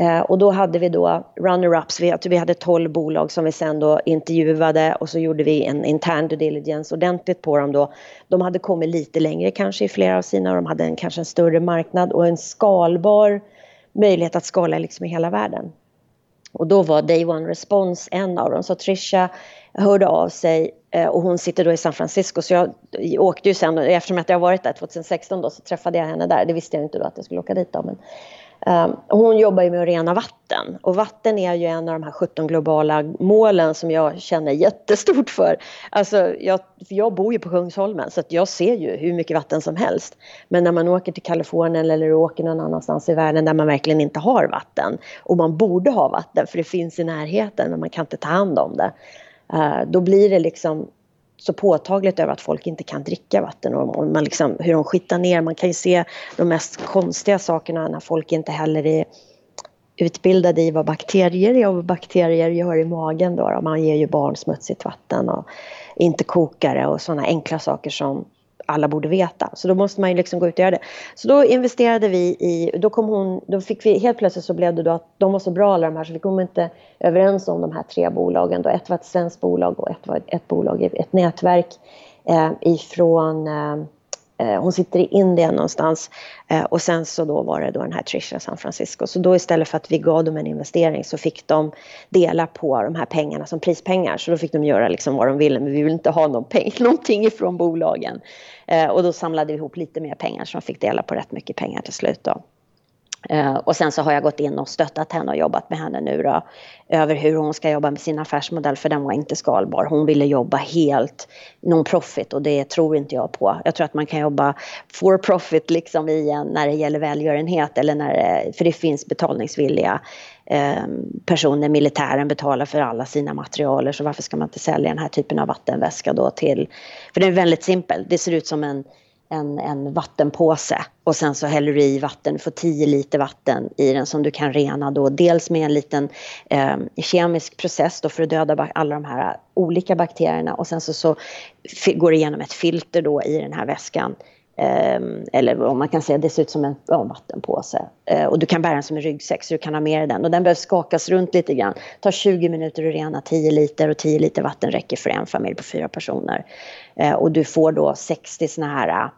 eh, 0.00 0.20
och 0.20 0.38
då 0.38 0.50
hade 0.50 0.78
vi 0.78 0.88
då 0.88 1.24
runner-ups, 1.36 2.00
vi, 2.00 2.28
vi 2.28 2.36
hade 2.36 2.54
12 2.54 2.90
bolag 2.90 3.32
som 3.32 3.44
vi 3.44 3.52
sen 3.52 3.78
då 3.78 4.00
intervjuade 4.04 4.96
och 5.00 5.08
så 5.08 5.18
gjorde 5.18 5.44
vi 5.44 5.64
en 5.64 5.84
intern 5.84 6.28
due 6.28 6.38
diligence 6.38 6.94
ordentligt 6.94 7.42
på 7.42 7.58
dem 7.58 7.72
då. 7.72 7.92
De 8.28 8.40
hade 8.40 8.58
kommit 8.58 8.88
lite 8.88 9.20
längre 9.20 9.50
kanske 9.50 9.84
i 9.84 9.88
flera 9.88 10.18
av 10.18 10.22
sina 10.22 10.50
och 10.50 10.56
de 10.56 10.66
hade 10.66 10.84
en, 10.84 10.96
kanske 10.96 11.20
en 11.20 11.24
större 11.24 11.60
marknad 11.60 12.12
och 12.12 12.26
en 12.26 12.36
skalbar 12.36 13.40
möjlighet 13.92 14.36
att 14.36 14.44
skala 14.44 14.78
liksom 14.78 15.06
i 15.06 15.08
hela 15.08 15.30
världen. 15.30 15.72
Och 16.52 16.66
då 16.66 16.82
var 16.82 17.02
Day 17.02 17.24
One 17.24 17.48
Response 17.48 18.08
en 18.12 18.38
av 18.38 18.50
dem. 18.50 18.62
Så 18.62 18.74
Trisha 18.74 19.28
hörde 19.72 20.08
av 20.08 20.28
sig 20.28 20.70
eh, 20.90 21.06
och 21.06 21.22
hon 21.22 21.38
sitter 21.38 21.64
då 21.64 21.72
i 21.72 21.76
San 21.76 21.92
Francisco 21.92 22.42
så 22.42 22.54
jag 22.54 22.74
åkte 23.18 23.48
ju 23.48 23.54
sen, 23.54 23.78
eftersom 23.78 24.18
att 24.18 24.28
jag 24.28 24.38
varit 24.38 24.62
där 24.62 24.72
2016 24.72 25.40
då 25.40 25.50
så 25.50 25.62
träffade 25.62 25.98
jag 25.98 26.06
henne 26.06 26.26
där. 26.26 26.44
Det 26.44 26.52
visste 26.52 26.76
jag 26.76 26.84
inte 26.84 26.98
då 26.98 27.04
att 27.04 27.12
jag 27.16 27.24
skulle 27.24 27.40
åka 27.40 27.54
dit 27.54 27.72
då 27.72 27.82
men 27.82 27.98
Ehm, 28.66 28.96
hon 29.08 29.38
jobbar 29.38 29.62
ju 29.62 29.70
med 29.70 29.80
att 29.80 29.88
rena 29.88 30.14
vatten 30.14 30.78
och 30.82 30.94
vatten 30.94 31.38
är 31.38 31.54
ju 31.54 31.66
en 31.66 31.88
av 31.88 31.94
de 31.94 32.02
här 32.02 32.12
17 32.12 32.46
globala 32.46 33.02
målen 33.02 33.74
som 33.74 33.90
jag 33.90 34.20
känner 34.20 34.52
jättestort 34.52 35.30
för. 35.30 35.56
Alltså 35.90 36.34
jag, 36.40 36.60
för 36.88 36.94
jag 36.94 37.14
bor 37.14 37.32
ju 37.32 37.38
på 37.38 37.48
Kungsholmen 37.48 38.10
så 38.10 38.20
att 38.20 38.32
jag 38.32 38.48
ser 38.48 38.74
ju 38.74 38.96
hur 38.96 39.12
mycket 39.12 39.36
vatten 39.36 39.60
som 39.60 39.76
helst. 39.76 40.16
Men 40.48 40.64
när 40.64 40.72
man 40.72 40.88
åker 40.88 41.12
till 41.12 41.22
Kalifornien 41.22 41.90
eller 41.90 42.12
åker 42.12 42.44
någon 42.44 42.60
annanstans 42.60 43.08
i 43.08 43.14
världen 43.14 43.44
där 43.44 43.54
man 43.54 43.66
verkligen 43.66 44.00
inte 44.00 44.20
har 44.20 44.48
vatten 44.48 44.98
och 45.22 45.36
man 45.36 45.56
borde 45.56 45.90
ha 45.90 46.08
vatten 46.08 46.46
för 46.46 46.58
det 46.58 46.64
finns 46.64 46.98
i 46.98 47.04
närheten 47.04 47.70
men 47.70 47.80
man 47.80 47.90
kan 47.90 48.02
inte 48.02 48.16
ta 48.16 48.28
hand 48.28 48.58
om 48.58 48.76
det. 48.76 48.92
Ehm, 49.52 49.92
då 49.92 50.00
blir 50.00 50.30
det 50.30 50.38
liksom 50.38 50.86
så 51.40 51.52
påtagligt 51.52 52.18
över 52.18 52.32
att 52.32 52.40
folk 52.40 52.66
inte 52.66 52.84
kan 52.84 53.02
dricka 53.02 53.40
vatten 53.40 53.74
och, 53.74 53.98
och 53.98 54.06
man 54.06 54.24
liksom, 54.24 54.56
hur 54.60 54.72
de 54.72 54.84
skittar 54.84 55.18
ner. 55.18 55.40
Man 55.40 55.54
kan 55.54 55.68
ju 55.68 55.74
se 55.74 56.04
de 56.36 56.48
mest 56.48 56.84
konstiga 56.84 57.38
sakerna 57.38 57.88
när 57.88 58.00
folk 58.00 58.32
inte 58.32 58.52
heller 58.52 58.86
är 58.86 59.04
utbildade 59.96 60.62
i 60.62 60.70
vad 60.70 60.86
bakterier 60.86 61.54
är 61.54 61.68
och 61.68 61.74
vad 61.74 61.84
bakterier 61.84 62.48
gör 62.48 62.76
i 62.76 62.84
magen. 62.84 63.36
Då. 63.36 63.60
Man 63.62 63.84
ger 63.84 63.94
ju 63.94 64.06
barn 64.06 64.36
smutsigt 64.36 64.84
vatten 64.84 65.28
och 65.28 65.46
inte 65.96 66.24
kokare 66.24 66.86
och 66.86 67.00
sådana 67.00 67.22
enkla 67.22 67.58
saker 67.58 67.90
som 67.90 68.24
alla 68.70 68.88
borde 68.88 69.08
veta. 69.08 69.50
Så 69.54 69.68
då 69.68 69.74
måste 69.74 70.00
man 70.00 70.10
ju 70.10 70.16
liksom 70.16 70.40
gå 70.40 70.48
ut 70.48 70.54
och 70.54 70.58
göra 70.58 70.70
det. 70.70 70.78
Så 71.14 71.28
då 71.28 71.44
investerade 71.44 72.08
vi 72.08 72.36
i, 72.40 72.70
då 72.78 72.90
kom 72.90 73.08
hon, 73.08 73.40
då 73.46 73.60
fick 73.60 73.86
vi, 73.86 73.98
helt 73.98 74.18
plötsligt 74.18 74.44
så 74.44 74.54
blev 74.54 74.74
det 74.74 74.82
då 74.82 74.90
att 74.90 75.06
de 75.18 75.32
var 75.32 75.38
så 75.38 75.50
bra 75.50 75.74
alla 75.74 75.86
de 75.86 75.96
här 75.96 76.04
så 76.04 76.12
vi 76.12 76.18
kom 76.18 76.40
inte 76.40 76.70
överens 77.00 77.48
om 77.48 77.60
de 77.60 77.72
här 77.72 77.82
tre 77.82 78.10
bolagen. 78.10 78.62
Då. 78.62 78.68
Ett 78.68 78.88
var 78.88 78.96
ett 78.96 79.04
svenskt 79.04 79.40
bolag 79.40 79.80
och 79.80 79.90
ett 79.90 80.06
var 80.06 80.20
ett 80.26 80.48
bolag, 80.48 80.82
ett 80.82 81.12
nätverk 81.12 81.68
eh, 82.24 82.50
ifrån 82.60 83.46
eh, 83.46 83.76
Eh, 83.76 83.99
Eh, 84.40 84.62
hon 84.62 84.72
sitter 84.72 84.98
i 85.00 85.04
Indien 85.04 85.54
någonstans 85.54 86.10
eh, 86.48 86.64
och 86.64 86.82
sen 86.82 87.06
så 87.06 87.24
då 87.24 87.42
var 87.42 87.60
det 87.60 87.70
då 87.70 87.82
den 87.82 87.92
här 87.92 88.02
Trisha 88.02 88.40
San 88.40 88.56
Francisco. 88.56 89.06
Så 89.06 89.18
då 89.18 89.36
istället 89.36 89.68
för 89.68 89.76
att 89.76 89.92
vi 89.92 89.98
gav 89.98 90.24
dem 90.24 90.36
en 90.36 90.46
investering 90.46 91.04
så 91.04 91.18
fick 91.18 91.46
de 91.46 91.72
dela 92.08 92.46
på 92.46 92.82
de 92.82 92.94
här 92.94 93.04
pengarna 93.04 93.46
som 93.46 93.60
prispengar. 93.60 94.16
Så 94.16 94.30
då 94.30 94.36
fick 94.36 94.52
de 94.52 94.64
göra 94.64 94.88
liksom 94.88 95.16
vad 95.16 95.26
de 95.26 95.38
ville 95.38 95.60
men 95.60 95.72
vi 95.72 95.82
vill 95.82 95.92
inte 95.92 96.10
ha 96.10 96.26
någon 96.26 96.44
peng, 96.44 96.70
någonting 96.80 97.24
ifrån 97.24 97.56
bolagen. 97.56 98.20
Eh, 98.66 98.86
och 98.86 99.02
då 99.02 99.12
samlade 99.12 99.52
vi 99.52 99.58
ihop 99.58 99.76
lite 99.76 100.00
mer 100.00 100.14
pengar 100.14 100.44
så 100.44 100.58
de 100.58 100.62
fick 100.62 100.80
dela 100.80 101.02
på 101.02 101.14
rätt 101.14 101.32
mycket 101.32 101.56
pengar 101.56 101.82
till 101.82 101.94
slut 101.94 102.20
då. 102.22 102.42
Uh, 103.32 103.54
och 103.54 103.76
sen 103.76 103.92
så 103.92 104.02
har 104.02 104.12
jag 104.12 104.22
gått 104.22 104.40
in 104.40 104.58
och 104.58 104.68
stöttat 104.68 105.12
henne 105.12 105.32
och 105.32 105.38
jobbat 105.38 105.70
med 105.70 105.78
henne 105.78 106.00
nu 106.00 106.22
då 106.22 106.42
över 106.88 107.14
hur 107.14 107.36
hon 107.36 107.54
ska 107.54 107.70
jobba 107.70 107.90
med 107.90 108.00
sin 108.00 108.18
affärsmodell 108.18 108.76
för 108.76 108.88
den 108.88 109.02
var 109.02 109.12
inte 109.12 109.36
skalbar. 109.36 109.84
Hon 109.84 110.06
ville 110.06 110.24
jobba 110.24 110.56
helt 110.56 111.28
non-profit 111.60 112.32
och 112.32 112.42
det 112.42 112.68
tror 112.68 112.96
inte 112.96 113.14
jag 113.14 113.32
på. 113.32 113.60
Jag 113.64 113.74
tror 113.74 113.84
att 113.84 113.94
man 113.94 114.06
kan 114.06 114.20
jobba 114.20 114.54
for 114.92 115.18
profit 115.18 115.70
liksom 115.70 116.08
i 116.08 116.30
en, 116.30 116.46
när 116.46 116.66
det 116.66 116.72
gäller 116.72 116.98
välgörenhet 116.98 117.78
eller 117.78 117.94
när 117.94 118.12
det, 118.12 118.52
för 118.56 118.64
det 118.64 118.72
finns 118.72 119.06
betalningsvilliga 119.06 120.00
ehm, 120.46 121.20
personer. 121.26 121.68
Militären 121.68 122.28
betalar 122.28 122.66
för 122.66 122.80
alla 122.80 123.06
sina 123.06 123.34
materialer 123.34 123.92
så 123.92 124.04
varför 124.04 124.22
ska 124.22 124.36
man 124.36 124.46
inte 124.46 124.58
sälja 124.58 124.88
den 124.88 124.98
här 124.98 125.08
typen 125.08 125.38
av 125.38 125.48
vattenväska 125.48 126.12
då 126.12 126.30
till, 126.30 126.68
för 127.14 127.20
den 127.20 127.28
är 127.28 127.34
väldigt 127.34 127.64
simpel. 127.64 128.06
Det 128.08 128.18
ser 128.18 128.32
ut 128.32 128.46
som 128.46 128.64
en 128.64 128.84
en, 129.30 129.58
en 129.58 129.92
vattenpåse 129.92 130.78
och 131.04 131.16
sen 131.16 131.34
så 131.34 131.46
häller 131.46 131.72
du 131.72 131.82
i 131.82 131.98
vatten, 131.98 132.32
du 132.32 132.38
får 132.38 132.50
10 132.50 132.86
liter 132.86 133.18
vatten 133.18 133.68
i 133.76 133.92
den 133.92 134.06
som 134.06 134.22
du 134.22 134.30
kan 134.30 134.52
rena 134.52 134.90
då 134.90 135.08
dels 135.08 135.50
med 135.50 135.64
en 135.64 135.74
liten 135.74 136.08
eh, 136.50 136.76
kemisk 136.96 137.56
process 137.56 138.00
då 138.00 138.08
för 138.08 138.22
att 138.22 138.30
döda 138.30 138.68
alla 138.74 138.94
de 138.94 139.04
här 139.04 139.36
olika 139.54 139.96
bakterierna 139.96 140.54
och 140.54 140.66
sen 140.66 140.80
så, 140.80 140.92
så 140.92 141.16
går 141.94 142.10
det 142.10 142.16
igenom 142.16 142.40
ett 142.40 142.52
filter 142.52 143.02
då 143.02 143.22
i 143.22 143.38
den 143.40 143.52
här 143.52 143.66
väskan 143.66 144.14
ehm, 144.56 145.24
eller 145.32 145.62
om 145.62 145.78
man 145.78 145.88
kan 145.88 146.02
säga 146.02 146.18
det 146.18 146.30
ser 146.30 146.42
ut 146.42 146.50
som 146.50 146.64
en 146.64 146.74
ja, 146.86 147.02
vattenpåse. 147.02 147.88
Eh, 148.04 148.26
och 148.26 148.38
du 148.38 148.46
kan 148.46 148.62
bära 148.62 148.74
den 148.74 148.82
som 148.82 148.96
en 148.96 149.02
ryggsäck 149.02 149.44
så 149.44 149.54
du 149.54 149.58
kan 149.58 149.74
ha 149.74 149.80
med 149.80 150.00
dig 150.00 150.08
den. 150.08 150.24
Och 150.24 150.30
den 150.30 150.42
behöver 150.42 150.60
skakas 150.60 151.08
runt 151.08 151.34
lite 151.34 151.54
grann. 151.54 151.72
Det 151.72 152.00
tar 152.00 152.10
20 152.10 152.48
minuter 152.48 152.88
att 152.88 152.94
rena 152.94 153.20
10 153.20 153.50
liter 153.50 153.88
och 153.88 153.96
10 153.96 154.18
liter 154.18 154.42
vatten 154.42 154.70
räcker 154.70 154.96
för 154.96 155.10
en 155.10 155.26
familj 155.26 155.54
på 155.54 155.62
fyra 155.62 155.88
personer. 155.88 156.46
Eh, 156.96 157.12
och 157.12 157.32
du 157.32 157.44
får 157.44 157.72
då 157.72 157.94
60 157.94 158.48
såna 158.48 158.66
här 158.66 159.10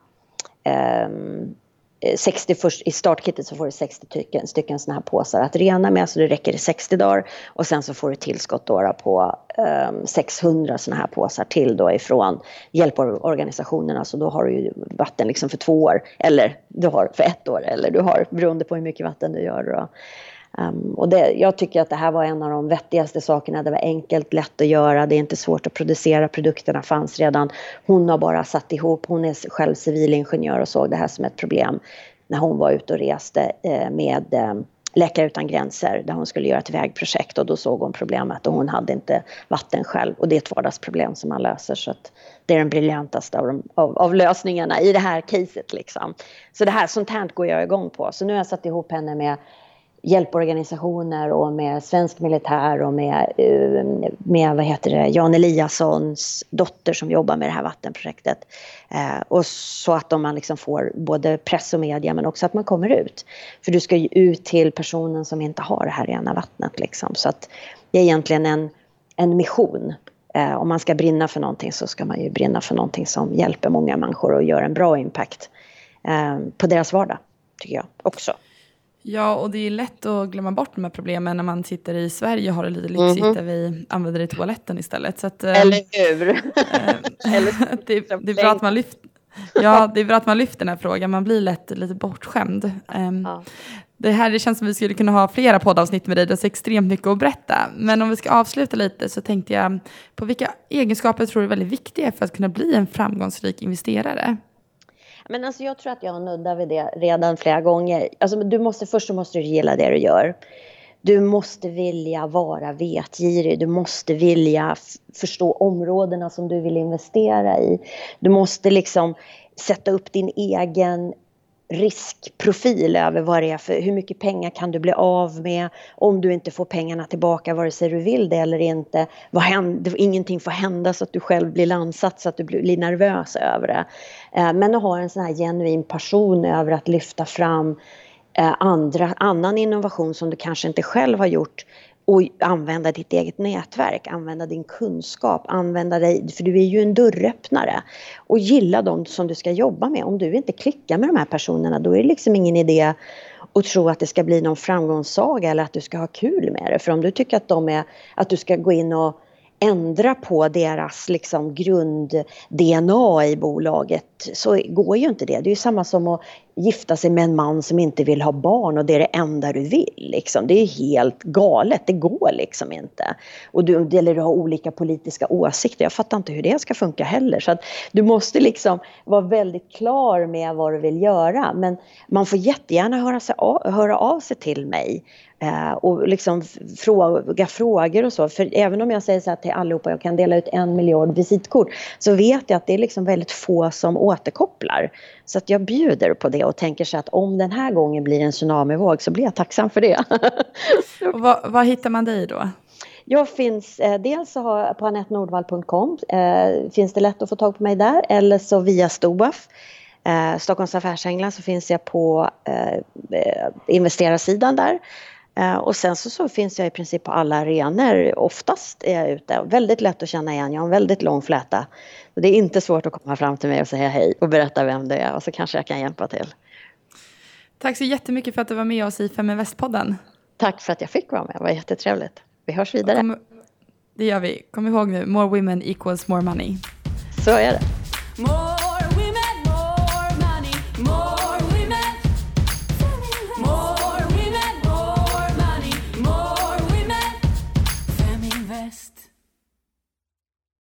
Ehm, 0.64 1.54
eh, 2.00 2.16
60 2.16 2.54
först, 2.54 2.82
I 2.86 2.90
startkittet 2.90 3.46
så 3.46 3.56
får 3.56 3.64
du 3.64 3.70
60 3.70 4.06
stycken, 4.06 4.46
stycken 4.46 4.78
såna 4.78 4.94
här 4.94 5.02
påsar 5.02 5.40
att 5.40 5.56
rena 5.56 5.90
med 5.90 6.08
så 6.08 6.18
det 6.18 6.26
räcker 6.26 6.52
i 6.52 6.58
60 6.58 6.96
dagar. 6.96 7.28
Och 7.46 7.66
sen 7.66 7.82
så 7.82 7.94
får 7.94 8.10
du 8.10 8.16
tillskott 8.16 8.66
då 8.66 8.92
på 9.02 9.36
ehm, 9.58 9.94
um, 9.94 10.06
600 10.06 10.78
såna 10.78 10.96
här 10.96 11.06
påsar 11.06 11.44
till 11.44 11.76
då 11.76 11.92
ifrån 11.92 12.40
hjälporganisationerna. 12.72 14.04
Så 14.04 14.16
då 14.16 14.28
har 14.28 14.44
du 14.44 14.52
ju 14.52 14.72
vatten 14.76 15.28
liksom 15.28 15.48
för 15.48 15.56
två 15.56 15.82
år 15.82 16.02
eller 16.18 16.58
du 16.68 16.88
har 16.88 17.10
för 17.14 17.24
ett 17.24 17.48
år 17.48 17.64
eller 17.64 17.90
du 17.90 18.00
har 18.00 18.26
beroende 18.30 18.64
på 18.64 18.74
hur 18.74 18.82
mycket 18.82 19.06
vatten 19.06 19.32
du 19.32 19.40
gör. 19.40 19.62
Då. 19.62 19.88
Um, 20.58 20.94
och 20.96 21.08
det, 21.08 21.30
jag 21.30 21.58
tycker 21.58 21.80
att 21.80 21.90
det 21.90 21.96
här 21.96 22.10
var 22.10 22.24
en 22.24 22.42
av 22.42 22.50
de 22.50 22.68
vettigaste 22.68 23.20
sakerna. 23.20 23.62
Det 23.62 23.70
var 23.70 23.78
enkelt, 23.82 24.32
lätt 24.32 24.60
att 24.60 24.66
göra, 24.66 25.06
det 25.06 25.14
är 25.14 25.18
inte 25.18 25.36
svårt 25.36 25.66
att 25.66 25.74
producera. 25.74 26.28
Produkterna 26.28 26.82
fanns 26.82 27.18
redan. 27.18 27.50
Hon 27.86 28.08
har 28.08 28.18
bara 28.18 28.44
satt 28.44 28.72
ihop, 28.72 29.06
hon 29.06 29.24
är 29.24 29.50
själv 29.50 29.74
civilingenjör 29.74 30.58
och 30.58 30.68
såg 30.68 30.90
det 30.90 30.96
här 30.96 31.08
som 31.08 31.24
ett 31.24 31.36
problem 31.36 31.80
när 32.26 32.38
hon 32.38 32.58
var 32.58 32.70
ute 32.70 32.92
och 32.92 32.98
reste 32.98 33.52
eh, 33.62 33.90
med 33.90 34.34
eh, 34.34 34.54
Läkare 34.94 35.26
utan 35.26 35.46
gränser 35.46 36.02
där 36.06 36.14
hon 36.14 36.26
skulle 36.26 36.48
göra 36.48 36.58
ett 36.58 36.70
vägprojekt 36.70 37.38
och 37.38 37.46
då 37.46 37.56
såg 37.56 37.80
hon 37.80 37.92
problemet 37.92 38.46
och 38.46 38.52
hon 38.52 38.68
hade 38.68 38.92
inte 38.92 39.22
vatten 39.48 39.84
själv 39.84 40.14
och 40.18 40.28
det 40.28 40.36
är 40.36 40.38
ett 40.38 40.56
vardagsproblem 40.56 41.14
som 41.14 41.28
man 41.28 41.42
löser 41.42 41.74
så 41.74 41.90
att 41.90 42.12
det 42.46 42.54
är 42.54 42.58
den 42.58 42.68
briljantaste 42.68 43.38
av, 43.38 43.46
de, 43.46 43.62
av, 43.74 43.98
av, 43.98 44.14
lösningarna 44.14 44.80
i 44.80 44.92
det 44.92 44.98
här 44.98 45.20
caset 45.20 45.72
liksom. 45.72 46.14
Så 46.52 46.64
det 46.64 46.70
här, 46.70 46.86
sånt 46.86 47.10
här 47.10 47.30
går 47.34 47.46
jag 47.46 47.62
igång 47.62 47.90
på. 47.90 48.08
Så 48.12 48.24
nu 48.24 48.32
har 48.32 48.38
jag 48.38 48.46
satt 48.46 48.66
ihop 48.66 48.92
henne 48.92 49.14
med 49.14 49.36
hjälporganisationer 50.02 51.32
och 51.32 51.52
med 51.52 51.84
svensk 51.84 52.20
militär 52.20 52.82
och 52.82 52.92
med, 52.92 53.32
eh, 53.36 54.10
med 54.18 54.56
vad 54.56 54.64
heter 54.64 54.90
det, 54.90 55.08
Jan 55.08 55.34
Eliassons 55.34 56.44
dotter 56.50 56.92
som 56.92 57.10
jobbar 57.10 57.36
med 57.36 57.48
det 57.48 57.52
här 57.52 57.62
vattenprojektet. 57.62 58.38
Eh, 58.90 59.22
och 59.28 59.46
så 59.46 59.92
att 59.92 60.20
man 60.20 60.34
liksom 60.34 60.56
får 60.56 60.92
både 60.94 61.38
press 61.38 61.74
och 61.74 61.80
media 61.80 62.14
men 62.14 62.26
också 62.26 62.46
att 62.46 62.54
man 62.54 62.64
kommer 62.64 62.88
ut. 62.88 63.24
För 63.64 63.72
du 63.72 63.80
ska 63.80 63.96
ju 63.96 64.08
ut 64.10 64.44
till 64.44 64.72
personen 64.72 65.24
som 65.24 65.40
inte 65.40 65.62
har 65.62 65.84
det 65.84 65.90
här 65.90 66.06
rena 66.06 66.34
vattnet 66.34 66.80
liksom. 66.80 67.14
Så 67.14 67.28
att 67.28 67.48
det 67.90 67.98
är 67.98 68.02
egentligen 68.02 68.46
en, 68.46 68.70
en 69.16 69.36
mission. 69.36 69.94
Eh, 70.34 70.54
om 70.54 70.68
man 70.68 70.78
ska 70.78 70.94
brinna 70.94 71.28
för 71.28 71.40
någonting 71.40 71.72
så 71.72 71.86
ska 71.86 72.04
man 72.04 72.20
ju 72.20 72.30
brinna 72.30 72.60
för 72.60 72.74
någonting 72.74 73.06
som 73.06 73.34
hjälper 73.34 73.70
många 73.70 73.96
människor 73.96 74.32
och 74.32 74.42
gör 74.42 74.62
en 74.62 74.74
bra 74.74 74.98
impact 74.98 75.50
eh, 76.08 76.38
på 76.58 76.66
deras 76.66 76.92
vardag, 76.92 77.18
tycker 77.60 77.74
jag 77.74 77.84
också. 78.02 78.32
Ja, 79.02 79.34
och 79.34 79.50
det 79.50 79.58
är 79.58 79.70
lätt 79.70 80.06
att 80.06 80.28
glömma 80.28 80.52
bort 80.52 80.70
de 80.74 80.84
här 80.84 80.90
problemen 80.90 81.36
när 81.36 81.44
man 81.44 81.64
sitter 81.64 81.94
i 81.94 82.10
Sverige 82.10 82.50
och 82.50 82.56
har 82.56 82.64
det 82.64 82.70
lite 82.70 82.88
lyxigt 82.88 83.24
mm 83.24 83.32
-hmm. 83.32 83.34
där 83.34 83.42
vi 83.42 83.86
använder 83.88 84.18
det 84.18 84.24
i 84.24 84.28
toaletten 84.28 84.78
istället. 84.78 85.18
Så 85.18 85.26
att, 85.26 85.44
eh, 85.44 85.60
Eller 85.60 85.82
hur? 85.90 86.28
Eller, 87.34 87.52
det, 87.86 88.00
det, 88.22 88.32
är 88.32 88.42
bra 88.42 88.50
att 88.50 88.62
man 88.62 88.74
lyfter 88.74 89.08
Ja, 89.54 89.90
det 89.94 90.00
är 90.00 90.04
bra 90.04 90.16
att 90.16 90.26
man 90.26 90.38
lyfter 90.38 90.58
den 90.58 90.68
här 90.68 90.76
frågan. 90.76 91.10
Man 91.10 91.24
blir 91.24 91.40
lätt 91.40 91.70
lite 91.70 91.94
bortskämd. 91.94 92.64
Um, 92.94 93.22
ja. 93.22 93.42
Det 93.96 94.10
här 94.10 94.30
det 94.30 94.38
känns 94.38 94.58
som 94.58 94.66
att 94.66 94.70
vi 94.70 94.74
skulle 94.74 94.94
kunna 94.94 95.12
ha 95.12 95.28
flera 95.28 95.58
poddavsnitt 95.58 96.06
med 96.06 96.16
dig. 96.16 96.26
Det 96.26 96.34
är 96.34 96.36
så 96.36 96.46
extremt 96.46 96.86
mycket 96.86 97.06
att 97.06 97.18
berätta. 97.18 97.56
Men 97.76 98.02
om 98.02 98.10
vi 98.10 98.16
ska 98.16 98.30
avsluta 98.30 98.76
lite 98.76 99.08
så 99.08 99.20
tänkte 99.20 99.52
jag 99.52 99.78
på 100.14 100.24
vilka 100.24 100.50
egenskaper 100.70 101.26
tror 101.26 101.40
du 101.40 101.44
är 101.44 101.48
väldigt 101.48 101.68
viktiga 101.68 102.12
för 102.12 102.24
att 102.24 102.36
kunna 102.36 102.48
bli 102.48 102.74
en 102.74 102.86
framgångsrik 102.86 103.62
investerare? 103.62 104.36
Men 105.32 105.44
alltså 105.44 105.64
jag 105.64 105.78
tror 105.78 105.92
att 105.92 106.02
jag 106.02 106.12
har 106.12 106.20
nuddat 106.20 106.58
vid 106.58 106.68
det 106.68 106.84
redan 106.96 107.36
flera 107.36 107.60
gånger. 107.60 108.08
Alltså 108.20 108.44
du 108.44 108.58
måste, 108.58 108.86
först 108.86 109.06
så 109.06 109.14
måste 109.14 109.38
du 109.38 109.44
gilla 109.44 109.76
det 109.76 109.90
du 109.90 109.98
gör. 109.98 110.34
Du 111.00 111.20
måste 111.20 111.68
vilja 111.68 112.26
vara 112.26 112.72
vetgirig. 112.72 113.58
Du 113.58 113.66
måste 113.66 114.14
vilja 114.14 114.76
förstå 115.14 115.52
områdena 115.52 116.30
som 116.30 116.48
du 116.48 116.60
vill 116.60 116.76
investera 116.76 117.58
i. 117.58 117.78
Du 118.20 118.30
måste 118.30 118.70
liksom 118.70 119.14
sätta 119.60 119.90
upp 119.90 120.12
din 120.12 120.32
egen 120.36 121.12
riskprofil 121.72 122.96
över 122.96 123.22
vad 123.22 123.42
det 123.42 123.50
är 123.50 123.58
för, 123.58 123.80
hur 123.80 123.92
mycket 123.92 124.18
pengar 124.18 124.50
kan 124.50 124.70
du 124.70 124.78
bli 124.78 124.92
av 124.92 125.40
med 125.40 125.68
om 125.94 126.20
du 126.20 126.32
inte 126.32 126.50
får 126.50 126.64
pengarna 126.64 127.04
tillbaka 127.04 127.54
vare 127.54 127.70
sig 127.70 127.88
du 127.88 127.98
vill 127.98 128.28
det 128.28 128.36
eller 128.36 128.58
inte. 128.58 129.06
Vad 129.30 129.42
händer, 129.42 129.94
ingenting 129.96 130.40
får 130.40 130.50
hända 130.50 130.92
så 130.92 131.04
att 131.04 131.12
du 131.12 131.20
själv 131.20 131.52
blir 131.52 131.66
landsatt 131.66 132.20
så 132.20 132.28
att 132.28 132.36
du 132.36 132.44
blir 132.44 132.76
nervös 132.76 133.36
över 133.36 133.66
det. 133.66 133.84
Eh, 134.32 134.52
men 134.52 134.74
att 134.74 134.82
ha 134.82 134.98
en 134.98 135.10
sån 135.10 135.22
här 135.24 135.34
genuin 135.34 135.82
passion 135.82 136.44
över 136.44 136.72
att 136.72 136.88
lyfta 136.88 137.24
fram 137.24 137.76
eh, 138.38 138.54
andra, 138.60 139.14
annan 139.16 139.58
innovation 139.58 140.14
som 140.14 140.30
du 140.30 140.36
kanske 140.36 140.68
inte 140.68 140.82
själv 140.82 141.18
har 141.18 141.26
gjort 141.26 141.64
och 142.12 142.22
använda 142.40 142.92
ditt 142.92 143.12
eget 143.12 143.38
nätverk, 143.38 144.06
använda 144.06 144.46
din 144.46 144.64
kunskap, 144.64 145.44
använda 145.48 145.98
dig, 145.98 146.28
för 146.28 146.44
du 146.44 146.58
är 146.58 146.64
ju 146.64 146.82
en 146.82 146.94
dörröppnare. 146.94 147.82
Och 148.16 148.38
gilla 148.38 148.82
dem 148.82 149.06
som 149.06 149.26
du 149.26 149.34
ska 149.34 149.50
jobba 149.50 149.88
med. 149.88 150.04
Om 150.04 150.18
du 150.18 150.34
inte 150.34 150.52
klickar 150.52 150.98
med 150.98 151.08
de 151.08 151.16
här 151.16 151.24
personerna 151.24 151.78
då 151.78 151.92
är 151.96 152.02
det 152.02 152.08
liksom 152.08 152.36
ingen 152.36 152.56
idé 152.56 152.94
att 153.52 153.64
tro 153.64 153.88
att 153.88 153.98
det 153.98 154.06
ska 154.06 154.24
bli 154.24 154.40
någon 154.40 154.56
framgångssaga 154.56 155.50
eller 155.50 155.62
att 155.62 155.72
du 155.72 155.80
ska 155.80 155.98
ha 155.98 156.06
kul 156.06 156.50
med 156.50 156.72
det. 156.72 156.78
För 156.78 156.92
om 156.92 157.00
du 157.00 157.10
tycker 157.10 157.36
att 157.36 157.48
de 157.48 157.68
är, 157.68 157.84
att 158.14 158.28
du 158.28 158.36
ska 158.36 158.56
gå 158.56 158.72
in 158.72 158.92
och 158.92 159.20
ändra 159.62 160.14
på 160.14 160.48
deras 160.48 161.08
liksom 161.08 161.54
grund-DNA 161.54 163.26
i 163.26 163.36
bolaget 163.36 164.04
så 164.32 164.58
går 164.68 164.96
ju 164.96 165.08
inte 165.08 165.26
det. 165.26 165.40
Det 165.40 165.48
är 165.48 165.52
ju 165.52 165.56
samma 165.56 165.84
som 165.84 166.06
att 166.06 166.20
gifta 166.54 166.96
sig 166.96 167.10
med 167.10 167.24
en 167.24 167.36
man 167.36 167.62
som 167.62 167.78
inte 167.78 168.04
vill 168.04 168.22
ha 168.22 168.32
barn 168.32 168.78
och 168.78 168.84
det 168.84 168.94
är 168.94 168.98
det 168.98 169.04
enda 169.04 169.52
du 169.52 169.68
vill. 169.68 169.94
Liksom. 169.96 170.46
Det 170.46 170.54
är 170.54 170.66
helt 170.66 171.22
galet, 171.22 171.82
det 171.86 171.92
går 171.92 172.30
liksom 172.32 172.72
inte. 172.72 173.16
Och 173.52 173.64
du, 173.64 173.98
eller 173.98 174.14
du 174.14 174.20
har 174.20 174.30
olika 174.30 174.70
politiska 174.70 175.26
åsikter, 175.26 175.84
jag 175.84 175.92
fattar 175.92 176.16
inte 176.16 176.32
hur 176.32 176.42
det 176.42 176.60
ska 176.60 176.74
funka 176.74 177.04
heller. 177.04 177.40
Så 177.40 177.50
att 177.50 177.64
du 177.92 178.02
måste 178.02 178.40
liksom 178.40 178.78
vara 179.04 179.20
väldigt 179.20 179.72
klar 179.72 180.26
med 180.26 180.54
vad 180.54 180.72
du 180.72 180.78
vill 180.78 181.02
göra. 181.02 181.52
Men 181.54 181.76
man 182.06 182.26
får 182.26 182.38
jättegärna 182.38 182.96
höra, 182.96 183.20
sig 183.20 183.34
av, 183.38 183.70
höra 183.72 183.98
av 183.98 184.20
sig 184.20 184.36
till 184.36 184.66
mig 184.66 185.04
Eh, 185.42 185.72
och 185.72 186.08
liksom 186.08 186.42
fråga 186.78 187.46
frågor 187.46 188.04
och 188.04 188.12
så. 188.12 188.28
För 188.28 188.48
även 188.52 188.82
om 188.82 188.90
jag 188.90 189.02
säger 189.02 189.20
så 189.20 189.30
här 189.30 189.36
till 189.36 189.50
allihopa, 189.50 189.90
jag 189.90 190.00
kan 190.00 190.16
dela 190.16 190.36
ut 190.36 190.48
en 190.52 190.76
miljard 190.76 191.14
visitkort, 191.14 191.68
så 191.98 192.14
vet 192.14 192.50
jag 192.50 192.56
att 192.56 192.66
det 192.66 192.74
är 192.74 192.78
liksom 192.78 193.04
väldigt 193.04 193.30
få 193.30 193.70
som 193.70 193.96
återkopplar. 193.96 194.90
Så 195.24 195.38
att 195.38 195.50
jag 195.50 195.60
bjuder 195.60 196.14
på 196.14 196.28
det 196.28 196.44
och 196.44 196.56
tänker 196.56 196.84
så 196.84 196.98
att 196.98 197.08
om 197.08 197.38
den 197.38 197.52
här 197.52 197.72
gången 197.72 198.04
blir 198.04 198.20
en 198.20 198.32
tsunamivåg 198.32 199.02
så 199.02 199.10
blir 199.10 199.24
jag 199.24 199.34
tacksam 199.34 199.70
för 199.70 199.80
det. 199.80 200.04
vad, 201.14 201.52
vad 201.52 201.66
hittar 201.66 201.90
man 201.90 202.04
dig 202.04 202.26
då? 202.26 202.48
Jag 203.04 203.28
finns 203.28 203.80
eh, 203.80 204.00
dels 204.00 204.34
har, 204.34 204.74
på 204.74 204.86
anettenordvall.com 204.86 205.98
eh, 206.08 206.70
finns 206.70 206.92
det 206.92 207.00
lätt 207.00 207.22
att 207.22 207.28
få 207.28 207.36
tag 207.36 207.56
på 207.58 207.62
mig 207.62 207.76
där 207.76 208.02
eller 208.08 208.38
så 208.38 208.60
via 208.60 208.88
Stobaf. 208.88 209.48
Eh, 210.04 210.38
Stockholms 210.38 210.74
affärsänglar 210.74 211.30
så 211.30 211.42
finns 211.42 211.70
jag 211.70 211.84
på 211.84 212.30
eh, 212.44 212.72
eh 212.72 213.48
investerarsidan 213.66 214.56
där. 214.56 214.78
Eh, 215.34 215.56
och 215.56 215.76
sen 215.76 215.96
så, 215.96 216.10
så, 216.10 216.28
finns 216.28 216.58
jag 216.58 216.66
i 216.66 216.70
princip 216.70 217.04
på 217.04 217.12
alla 217.12 217.36
arenor. 217.36 218.18
Oftast 218.18 218.84
är 218.84 219.00
jag 219.00 219.10
ute. 219.10 219.42
Väldigt 219.44 219.80
lätt 219.80 220.02
att 220.02 220.08
känna 220.08 220.32
igen. 220.32 220.52
Jag 220.52 220.60
har 220.60 220.66
en 220.66 220.70
väldigt 220.70 221.02
lång 221.02 221.22
fläta. 221.22 221.66
Det 222.14 222.28
är 222.28 222.32
inte 222.32 222.60
svårt 222.60 222.86
att 222.86 222.92
komma 222.92 223.16
fram 223.16 223.36
till 223.36 223.48
mig 223.48 223.60
och 223.60 223.68
säga 223.68 223.88
hej 223.88 224.14
och 224.20 224.28
berätta 224.28 224.64
vem 224.64 224.88
det 224.88 224.96
är 224.96 225.14
och 225.14 225.22
så 225.22 225.32
kanske 225.32 225.58
jag 225.58 225.66
kan 225.66 225.80
hjälpa 225.80 226.08
till. 226.08 226.34
Tack 227.58 227.76
så 227.76 227.84
jättemycket 227.84 228.34
för 228.34 228.42
att 228.42 228.48
du 228.48 228.54
var 228.54 228.64
med 228.64 228.86
oss 228.86 229.00
i 229.00 229.08
Fem 229.08 229.36
Västpodden. 229.36 229.96
Tack 230.36 230.60
för 230.60 230.72
att 230.72 230.80
jag 230.80 230.90
fick 230.90 231.12
vara 231.12 231.24
med. 231.24 231.36
Det 231.38 231.42
var 231.42 231.50
jättetrevligt. 231.50 232.22
Vi 232.46 232.52
hörs 232.52 232.74
vidare. 232.74 232.96
Kom, 232.96 233.16
det 233.94 234.04
gör 234.04 234.20
vi. 234.20 234.42
Kom 234.50 234.66
ihåg 234.66 234.88
nu, 234.88 235.06
more 235.06 235.28
women 235.28 235.62
equals 235.62 236.08
more 236.08 236.22
money. 236.22 236.56
Så 237.24 237.30
är 237.30 237.52
det. 237.52 237.60